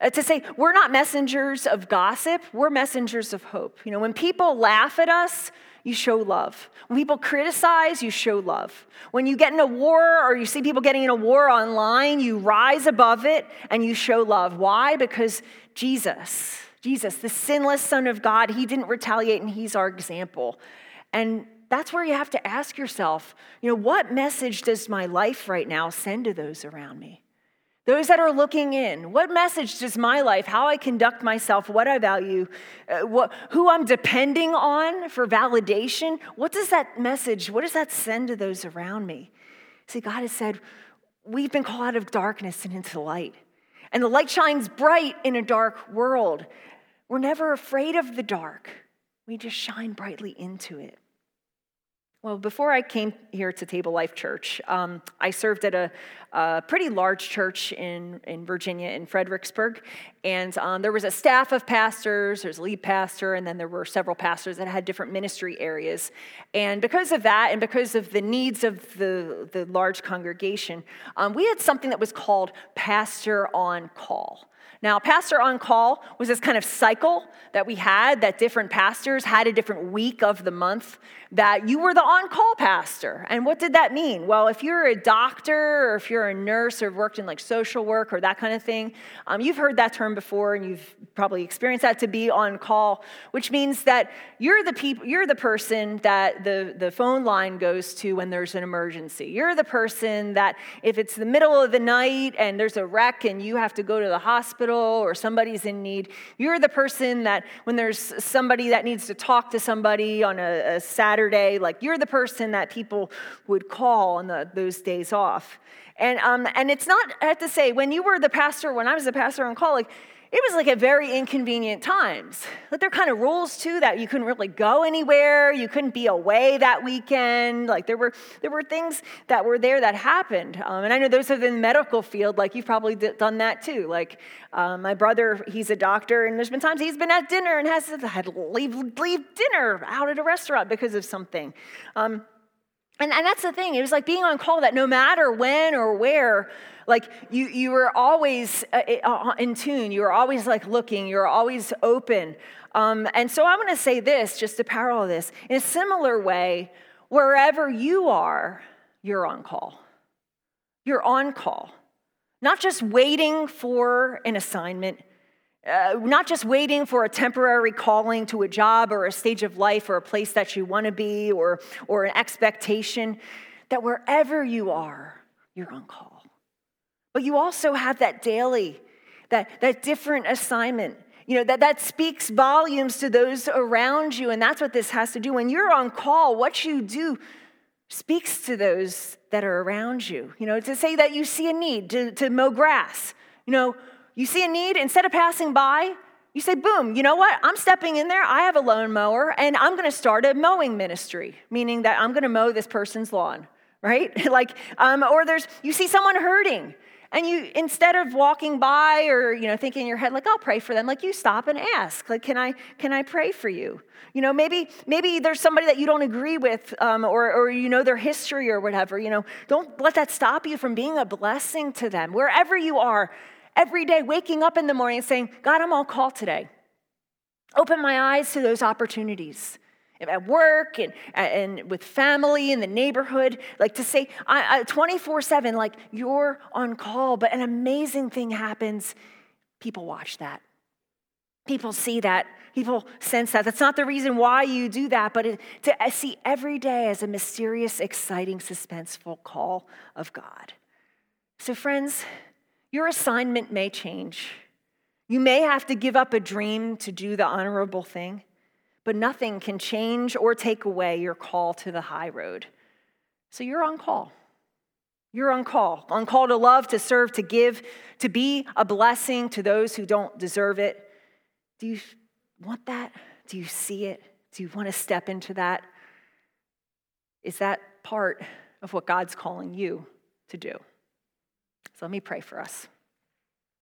Uh, 0.00 0.10
to 0.10 0.22
say 0.22 0.42
we're 0.56 0.72
not 0.72 0.90
messengers 0.90 1.66
of 1.66 1.88
gossip, 1.88 2.42
we're 2.52 2.70
messengers 2.70 3.32
of 3.32 3.42
hope. 3.44 3.78
You 3.84 3.92
know, 3.92 3.98
when 3.98 4.14
people 4.14 4.56
laugh 4.56 4.98
at 4.98 5.08
us, 5.08 5.52
you 5.84 5.94
show 5.94 6.16
love. 6.16 6.68
When 6.88 6.98
people 6.98 7.18
criticize, 7.18 8.02
you 8.02 8.10
show 8.10 8.38
love. 8.38 8.86
When 9.10 9.26
you 9.26 9.36
get 9.36 9.52
in 9.52 9.60
a 9.60 9.66
war 9.66 10.22
or 10.24 10.36
you 10.36 10.46
see 10.46 10.62
people 10.62 10.82
getting 10.82 11.04
in 11.04 11.10
a 11.10 11.14
war 11.14 11.48
online, 11.48 12.20
you 12.20 12.38
rise 12.38 12.86
above 12.86 13.24
it 13.24 13.46
and 13.70 13.84
you 13.84 13.94
show 13.94 14.22
love. 14.22 14.56
Why? 14.56 14.96
Because 14.96 15.42
Jesus, 15.74 16.58
Jesus, 16.80 17.16
the 17.16 17.28
sinless 17.28 17.80
Son 17.80 18.06
of 18.06 18.22
God, 18.22 18.50
he 18.50 18.66
didn't 18.66 18.88
retaliate 18.88 19.40
and 19.40 19.50
he's 19.50 19.74
our 19.74 19.88
example. 19.88 20.58
And 21.12 21.46
that's 21.70 21.92
where 21.92 22.04
you 22.04 22.14
have 22.14 22.30
to 22.30 22.46
ask 22.46 22.76
yourself, 22.76 23.34
you 23.62 23.68
know, 23.68 23.76
what 23.76 24.12
message 24.12 24.62
does 24.62 24.88
my 24.88 25.06
life 25.06 25.48
right 25.48 25.68
now 25.68 25.88
send 25.88 26.24
to 26.24 26.34
those 26.34 26.64
around 26.64 26.98
me? 26.98 27.19
Those 27.90 28.06
that 28.06 28.20
are 28.20 28.30
looking 28.30 28.72
in, 28.74 29.10
what 29.10 29.32
message 29.32 29.80
does 29.80 29.98
my 29.98 30.20
life, 30.20 30.46
how 30.46 30.68
I 30.68 30.76
conduct 30.76 31.24
myself, 31.24 31.68
what 31.68 31.88
I 31.88 31.98
value, 31.98 32.46
uh, 32.88 33.00
what, 33.00 33.32
who 33.50 33.68
I'm 33.68 33.84
depending 33.84 34.54
on 34.54 35.08
for 35.08 35.26
validation, 35.26 36.20
what 36.36 36.52
does 36.52 36.68
that 36.68 37.00
message, 37.00 37.50
what 37.50 37.62
does 37.62 37.72
that 37.72 37.90
send 37.90 38.28
to 38.28 38.36
those 38.36 38.64
around 38.64 39.06
me? 39.06 39.32
See, 39.88 40.00
God 40.00 40.20
has 40.20 40.30
said, 40.30 40.60
we've 41.24 41.50
been 41.50 41.64
called 41.64 41.82
out 41.82 41.96
of 41.96 42.12
darkness 42.12 42.64
and 42.64 42.72
into 42.72 43.00
light. 43.00 43.34
And 43.90 44.04
the 44.04 44.08
light 44.08 44.30
shines 44.30 44.68
bright 44.68 45.16
in 45.24 45.34
a 45.34 45.42
dark 45.42 45.92
world. 45.92 46.46
We're 47.08 47.18
never 47.18 47.52
afraid 47.52 47.96
of 47.96 48.14
the 48.14 48.22
dark, 48.22 48.70
we 49.26 49.36
just 49.36 49.56
shine 49.56 49.94
brightly 49.94 50.30
into 50.38 50.78
it. 50.78 50.96
Well, 52.22 52.36
before 52.36 52.70
I 52.70 52.82
came 52.82 53.14
here 53.32 53.50
to 53.50 53.64
Table 53.64 53.92
Life 53.92 54.14
Church, 54.14 54.60
um, 54.68 55.00
I 55.18 55.30
served 55.30 55.64
at 55.64 55.74
a, 55.74 55.90
a, 56.34 56.62
pretty 56.68 56.90
large 56.90 57.26
church 57.30 57.72
in, 57.72 58.20
in 58.26 58.44
Virginia, 58.44 58.90
in 58.90 59.06
Fredericksburg. 59.06 59.80
And 60.22 60.56
um, 60.58 60.82
there 60.82 60.92
was 60.92 61.04
a 61.04 61.10
staff 61.10 61.50
of 61.52 61.66
pastors, 61.66 62.42
there's 62.42 62.58
a 62.58 62.62
lead 62.62 62.82
pastor, 62.82 63.36
and 63.36 63.46
then 63.46 63.56
there 63.56 63.68
were 63.68 63.86
several 63.86 64.14
pastors 64.14 64.58
that 64.58 64.68
had 64.68 64.84
different 64.84 65.12
ministry 65.12 65.58
areas. 65.58 66.10
And 66.52 66.82
because 66.82 67.10
of 67.10 67.22
that, 67.22 67.52
and 67.52 67.58
because 67.58 67.94
of 67.94 68.10
the 68.10 68.20
needs 68.20 68.64
of 68.64 68.98
the, 68.98 69.48
the 69.50 69.64
large 69.64 70.02
congregation, 70.02 70.84
um, 71.16 71.32
we 71.32 71.46
had 71.46 71.58
something 71.58 71.88
that 71.88 72.00
was 72.00 72.12
called 72.12 72.52
Pastor 72.74 73.48
on 73.56 73.88
Call. 73.94 74.49
Now, 74.82 74.98
pastor 74.98 75.40
on 75.42 75.58
call 75.58 76.02
was 76.18 76.28
this 76.28 76.40
kind 76.40 76.56
of 76.56 76.64
cycle 76.64 77.24
that 77.52 77.66
we 77.66 77.74
had 77.74 78.22
that 78.22 78.38
different 78.38 78.70
pastors 78.70 79.24
had 79.24 79.46
a 79.46 79.52
different 79.52 79.92
week 79.92 80.22
of 80.22 80.42
the 80.42 80.50
month 80.50 80.98
that 81.32 81.68
you 81.68 81.78
were 81.78 81.94
the 81.94 82.02
on 82.02 82.28
call 82.28 82.54
pastor. 82.56 83.24
And 83.28 83.46
what 83.46 83.58
did 83.58 83.74
that 83.74 83.92
mean? 83.92 84.26
Well, 84.26 84.48
if 84.48 84.64
you're 84.64 84.86
a 84.86 84.96
doctor 84.96 85.90
or 85.90 85.94
if 85.94 86.10
you're 86.10 86.28
a 86.28 86.34
nurse 86.34 86.82
or 86.82 86.90
worked 86.90 87.20
in 87.20 87.26
like 87.26 87.38
social 87.38 87.84
work 87.84 88.12
or 88.12 88.20
that 88.20 88.38
kind 88.38 88.52
of 88.52 88.62
thing, 88.62 88.92
um, 89.26 89.40
you've 89.40 89.56
heard 89.56 89.76
that 89.76 89.92
term 89.92 90.14
before 90.14 90.54
and 90.54 90.64
you've 90.64 90.96
probably 91.14 91.44
experienced 91.44 91.82
that 91.82 92.00
to 92.00 92.08
be 92.08 92.30
on 92.30 92.58
call, 92.58 93.04
which 93.30 93.50
means 93.52 93.84
that 93.84 94.10
you're 94.38 94.64
the 94.64 94.98
you're 95.04 95.26
the 95.26 95.34
person 95.34 95.98
that 95.98 96.42
the, 96.42 96.74
the 96.76 96.90
phone 96.90 97.24
line 97.24 97.58
goes 97.58 97.94
to 97.94 98.14
when 98.14 98.30
there's 98.30 98.54
an 98.54 98.64
emergency. 98.64 99.26
You're 99.26 99.54
the 99.54 99.64
person 99.64 100.34
that 100.34 100.56
if 100.82 100.98
it's 100.98 101.14
the 101.14 101.26
middle 101.26 101.60
of 101.60 101.70
the 101.70 101.78
night 101.78 102.34
and 102.38 102.58
there's 102.58 102.76
a 102.76 102.86
wreck 102.86 103.24
and 103.24 103.40
you 103.40 103.56
have 103.56 103.74
to 103.74 103.82
go 103.84 104.00
to 104.00 104.08
the 104.08 104.18
hospital 104.18 104.69
or 104.76 105.14
somebody's 105.14 105.64
in 105.64 105.82
need, 105.82 106.10
you're 106.38 106.58
the 106.58 106.68
person 106.68 107.24
that 107.24 107.44
when 107.64 107.76
there's 107.76 107.98
somebody 108.22 108.68
that 108.70 108.84
needs 108.84 109.06
to 109.06 109.14
talk 109.14 109.50
to 109.50 109.60
somebody 109.60 110.22
on 110.22 110.38
a, 110.38 110.76
a 110.76 110.80
Saturday 110.80 111.58
like 111.58 111.76
you're 111.80 111.98
the 111.98 112.06
person 112.06 112.50
that 112.52 112.70
people 112.70 113.10
would 113.46 113.68
call 113.68 114.16
on 114.16 114.26
the, 114.26 114.50
those 114.54 114.80
days 114.80 115.12
off. 115.12 115.58
And, 115.96 116.18
um, 116.20 116.48
and 116.54 116.70
it's 116.70 116.86
not, 116.86 117.12
I 117.20 117.26
have 117.26 117.38
to 117.40 117.48
say, 117.48 117.72
when 117.72 117.92
you 117.92 118.02
were 118.02 118.18
the 118.18 118.30
pastor, 118.30 118.72
when 118.72 118.88
I 118.88 118.94
was 118.94 119.04
the 119.04 119.12
pastor 119.12 119.44
on 119.44 119.54
call, 119.54 119.74
like, 119.74 119.90
it 120.32 120.40
was 120.46 120.54
like 120.54 120.68
at 120.68 120.78
very 120.78 121.16
inconvenient 121.16 121.82
times. 121.82 122.44
But 122.70 122.78
there 122.78 122.86
are 122.86 122.90
kind 122.90 123.10
of 123.10 123.18
rules 123.18 123.58
too 123.58 123.80
that 123.80 123.98
you 123.98 124.06
couldn't 124.06 124.28
really 124.28 124.46
go 124.46 124.84
anywhere, 124.84 125.52
you 125.52 125.68
couldn't 125.68 125.92
be 125.92 126.06
away 126.06 126.56
that 126.58 126.84
weekend. 126.84 127.66
Like 127.66 127.88
there 127.88 127.96
were 127.96 128.12
there 128.40 128.50
were 128.50 128.62
things 128.62 129.02
that 129.26 129.44
were 129.44 129.58
there 129.58 129.80
that 129.80 129.96
happened. 129.96 130.62
Um, 130.64 130.84
and 130.84 130.92
I 130.92 130.98
know 130.98 131.08
those 131.08 131.30
of 131.30 131.42
in 131.42 131.54
the 131.54 131.60
medical 131.60 132.00
field, 132.00 132.38
like 132.38 132.54
you've 132.54 132.66
probably 132.66 132.94
done 132.94 133.38
that 133.38 133.62
too. 133.62 133.88
Like 133.88 134.20
um, 134.52 134.82
my 134.82 134.94
brother, 134.94 135.44
he's 135.48 135.68
a 135.68 135.76
doctor, 135.76 136.26
and 136.26 136.36
there's 136.36 136.50
been 136.50 136.60
times 136.60 136.80
he's 136.80 136.96
been 136.96 137.10
at 137.10 137.28
dinner 137.28 137.58
and 137.58 137.66
has 137.66 137.88
had 137.88 138.26
to 138.26 138.30
leave 138.30 138.76
leave 138.76 139.24
dinner 139.34 139.84
out 139.86 140.08
at 140.08 140.18
a 140.18 140.22
restaurant 140.22 140.68
because 140.68 140.94
of 140.94 141.04
something. 141.04 141.52
Um, 141.96 142.22
and, 143.00 143.12
and 143.12 143.26
that's 143.26 143.42
the 143.42 143.52
thing. 143.52 143.74
It 143.74 143.80
was 143.80 143.92
like 143.92 144.04
being 144.04 144.22
on 144.22 144.36
call 144.36 144.60
that 144.60 144.74
no 144.74 144.86
matter 144.86 145.32
when 145.32 145.74
or 145.74 145.96
where, 145.96 146.50
like 146.90 147.08
you, 147.30 147.48
you 147.48 147.70
were 147.70 147.96
always 147.96 148.64
uh, 148.72 148.82
uh, 149.02 149.34
in 149.38 149.54
tune. 149.54 149.92
You 149.92 150.02
were 150.02 150.12
always 150.12 150.46
like 150.46 150.66
looking. 150.66 151.06
You 151.06 151.16
were 151.16 151.26
always 151.26 151.72
open. 151.82 152.36
Um, 152.74 153.08
and 153.14 153.30
so 153.30 153.46
I'm 153.46 153.58
going 153.58 153.74
to 153.74 153.82
say 153.82 154.00
this 154.00 154.38
just 154.38 154.58
to 154.58 154.64
parallel 154.64 155.08
this. 155.08 155.32
In 155.48 155.56
a 155.56 155.60
similar 155.60 156.20
way, 156.20 156.70
wherever 157.08 157.70
you 157.70 158.08
are, 158.08 158.62
you're 159.02 159.26
on 159.26 159.42
call. 159.42 159.80
You're 160.84 161.02
on 161.02 161.32
call. 161.32 161.70
Not 162.42 162.60
just 162.60 162.82
waiting 162.82 163.46
for 163.48 164.20
an 164.24 164.36
assignment, 164.36 165.00
uh, 165.66 165.98
not 166.00 166.26
just 166.26 166.44
waiting 166.44 166.86
for 166.86 167.04
a 167.04 167.08
temporary 167.08 167.72
calling 167.72 168.24
to 168.26 168.42
a 168.42 168.48
job 168.48 168.92
or 168.92 169.06
a 169.06 169.12
stage 169.12 169.42
of 169.42 169.58
life 169.58 169.90
or 169.90 169.96
a 169.96 170.02
place 170.02 170.32
that 170.32 170.56
you 170.56 170.64
want 170.64 170.86
to 170.86 170.92
be 170.92 171.30
or, 171.32 171.60
or 171.86 172.04
an 172.04 172.16
expectation, 172.16 173.18
that 173.68 173.82
wherever 173.82 174.42
you 174.42 174.70
are, 174.70 175.20
you're 175.54 175.70
on 175.72 175.84
call. 175.84 176.09
But 177.12 177.22
you 177.22 177.36
also 177.36 177.72
have 177.72 177.98
that 177.98 178.22
daily, 178.22 178.80
that, 179.30 179.48
that 179.60 179.82
different 179.82 180.26
assignment. 180.28 180.96
You 181.26 181.36
know, 181.36 181.44
that, 181.44 181.60
that 181.60 181.80
speaks 181.80 182.30
volumes 182.30 182.98
to 182.98 183.10
those 183.10 183.48
around 183.48 184.18
you, 184.18 184.30
and 184.30 184.40
that's 184.40 184.60
what 184.60 184.72
this 184.72 184.90
has 184.90 185.12
to 185.12 185.20
do. 185.20 185.32
When 185.32 185.48
you're 185.48 185.72
on 185.72 185.90
call, 185.90 186.36
what 186.36 186.64
you 186.64 186.82
do 186.82 187.18
speaks 187.88 188.42
to 188.46 188.56
those 188.56 189.16
that 189.30 189.44
are 189.44 189.60
around 189.60 190.08
you. 190.08 190.32
You 190.38 190.46
know, 190.46 190.60
to 190.60 190.76
say 190.76 190.96
that 190.96 191.14
you 191.14 191.24
see 191.24 191.48
a 191.50 191.52
need 191.52 191.90
to, 191.90 192.12
to 192.12 192.30
mow 192.30 192.50
grass. 192.50 193.14
You 193.46 193.52
know, 193.52 193.76
you 194.14 194.26
see 194.26 194.44
a 194.44 194.48
need, 194.48 194.76
instead 194.76 195.04
of 195.04 195.12
passing 195.12 195.52
by, 195.52 195.94
you 196.32 196.40
say, 196.40 196.54
boom, 196.54 196.94
you 196.94 197.02
know 197.02 197.16
what? 197.16 197.38
I'm 197.42 197.56
stepping 197.56 197.96
in 197.96 198.06
there. 198.06 198.22
I 198.22 198.42
have 198.42 198.54
a 198.54 198.60
lawn 198.60 198.92
mower, 198.92 199.34
and 199.36 199.56
I'm 199.56 199.72
going 199.72 199.90
to 199.90 199.96
start 199.96 200.24
a 200.24 200.34
mowing 200.34 200.76
ministry, 200.76 201.36
meaning 201.50 201.82
that 201.82 202.00
I'm 202.00 202.12
going 202.12 202.22
to 202.22 202.28
mow 202.28 202.52
this 202.52 202.68
person's 202.68 203.12
lawn, 203.12 203.48
right? 203.82 204.30
like, 204.30 204.52
um, 204.78 205.02
or 205.02 205.24
there's, 205.24 205.48
you 205.62 205.72
see 205.72 205.88
someone 205.88 206.14
hurting, 206.14 206.74
and 207.12 207.26
you, 207.26 207.50
instead 207.56 207.96
of 207.96 208.14
walking 208.14 208.60
by 208.60 209.06
or, 209.06 209.32
you 209.32 209.48
know, 209.48 209.56
thinking 209.56 209.82
in 209.82 209.88
your 209.88 209.96
head, 209.96 210.12
like, 210.12 210.28
I'll 210.28 210.38
pray 210.38 210.60
for 210.60 210.74
them, 210.74 210.86
like, 210.86 211.02
you 211.02 211.12
stop 211.12 211.48
and 211.48 211.58
ask, 211.58 212.08
like, 212.08 212.22
can 212.22 212.38
I, 212.38 212.54
can 212.78 212.92
I 212.92 213.02
pray 213.02 213.32
for 213.32 213.48
you? 213.48 213.82
You 214.14 214.22
know, 214.22 214.32
maybe, 214.32 214.68
maybe 214.86 215.18
there's 215.18 215.40
somebody 215.40 215.66
that 215.66 215.76
you 215.76 215.86
don't 215.86 216.02
agree 216.02 216.38
with 216.38 216.72
um, 216.80 217.04
or, 217.04 217.32
or 217.32 217.50
you 217.50 217.68
know 217.68 217.82
their 217.82 217.96
history 217.96 218.48
or 218.48 218.60
whatever, 218.60 218.96
you 218.96 219.10
know. 219.10 219.24
Don't 219.48 219.80
let 219.80 219.96
that 219.96 220.10
stop 220.10 220.46
you 220.46 220.56
from 220.56 220.74
being 220.76 220.98
a 220.98 221.04
blessing 221.04 221.72
to 221.74 221.90
them. 221.90 222.12
Wherever 222.12 222.56
you 222.56 222.78
are, 222.78 223.10
every 223.56 223.84
day, 223.84 224.02
waking 224.02 224.44
up 224.44 224.56
in 224.56 224.68
the 224.68 224.74
morning 224.74 224.98
and 224.98 225.06
saying, 225.06 225.30
God, 225.42 225.60
I'm 225.60 225.72
on 225.72 225.86
call 225.86 226.12
today. 226.12 226.48
Open 227.56 227.82
my 227.82 228.16
eyes 228.16 228.32
to 228.34 228.40
those 228.40 228.62
opportunities 228.62 229.58
at 230.08 230.26
work 230.26 230.78
and, 230.78 230.92
and 231.14 231.70
with 231.70 231.84
family 231.84 232.52
in 232.52 232.60
the 232.60 232.66
neighborhood, 232.66 233.38
like 233.58 233.74
to 233.74 233.84
say 233.84 234.08
24 234.66 235.22
7, 235.22 235.54
like 235.54 235.74
you're 235.90 236.40
on 236.52 236.76
call. 236.76 237.16
But 237.16 237.32
an 237.32 237.42
amazing 237.42 238.10
thing 238.10 238.30
happens. 238.30 238.94
People 239.60 239.84
watch 239.86 240.18
that. 240.18 240.40
People 241.46 241.72
see 241.72 242.00
that. 242.00 242.26
People 242.54 242.86
sense 242.98 243.32
that. 243.32 243.44
That's 243.44 243.60
not 243.60 243.76
the 243.76 243.84
reason 243.84 244.16
why 244.16 244.42
you 244.42 244.68
do 244.68 244.88
that, 244.88 245.12
but 245.12 245.38
to 245.62 245.82
uh, 245.82 245.90
see 245.90 246.16
every 246.24 246.58
day 246.58 246.88
as 246.88 247.02
a 247.02 247.06
mysterious, 247.06 247.80
exciting, 247.80 248.38
suspenseful 248.38 249.22
call 249.22 249.68
of 249.94 250.12
God. 250.12 250.54
So, 251.38 251.54
friends, 251.54 252.04
your 252.72 252.86
assignment 252.86 253.52
may 253.52 253.70
change. 253.70 254.32
You 255.08 255.20
may 255.20 255.40
have 255.40 255.66
to 255.66 255.74
give 255.74 255.96
up 255.96 256.12
a 256.12 256.20
dream 256.20 256.76
to 256.78 256.92
do 256.92 257.16
the 257.16 257.24
honorable 257.24 257.82
thing, 257.82 258.22
but 258.84 258.96
nothing 258.96 259.40
can 259.40 259.58
change 259.58 260.16
or 260.16 260.34
take 260.34 260.64
away 260.64 261.00
your 261.00 261.14
call 261.14 261.54
to 261.54 261.70
the 261.70 261.82
high 261.82 262.08
road. 262.08 262.46
So 263.30 263.44
you're 263.44 263.64
on 263.64 263.78
call. 263.78 264.12
You're 265.12 265.32
on 265.32 265.44
call, 265.44 265.86
on 265.90 266.06
call 266.06 266.28
to 266.28 266.36
love, 266.36 266.68
to 266.68 266.78
serve, 266.78 267.12
to 267.12 267.22
give, 267.22 267.62
to 267.98 268.08
be 268.08 268.46
a 268.54 268.64
blessing 268.64 269.28
to 269.30 269.42
those 269.42 269.74
who 269.74 269.84
don't 269.84 270.16
deserve 270.18 270.60
it. 270.60 270.88
Do 271.58 271.66
you 271.66 271.80
want 272.40 272.66
that? 272.66 272.92
Do 273.26 273.36
you 273.36 273.44
see 273.44 273.86
it? 273.86 274.02
Do 274.32 274.44
you 274.44 274.50
want 274.54 274.68
to 274.68 274.72
step 274.72 275.08
into 275.08 275.34
that? 275.34 275.62
Is 277.24 277.38
that 277.38 277.60
part 277.82 278.22
of 278.62 278.72
what 278.72 278.86
God's 278.86 279.16
calling 279.16 279.52
you 279.52 279.84
to 280.28 280.36
do? 280.36 280.52
So 281.74 281.86
let 281.86 281.90
me 281.90 282.00
pray 282.00 282.20
for 282.20 282.40
us. 282.40 282.68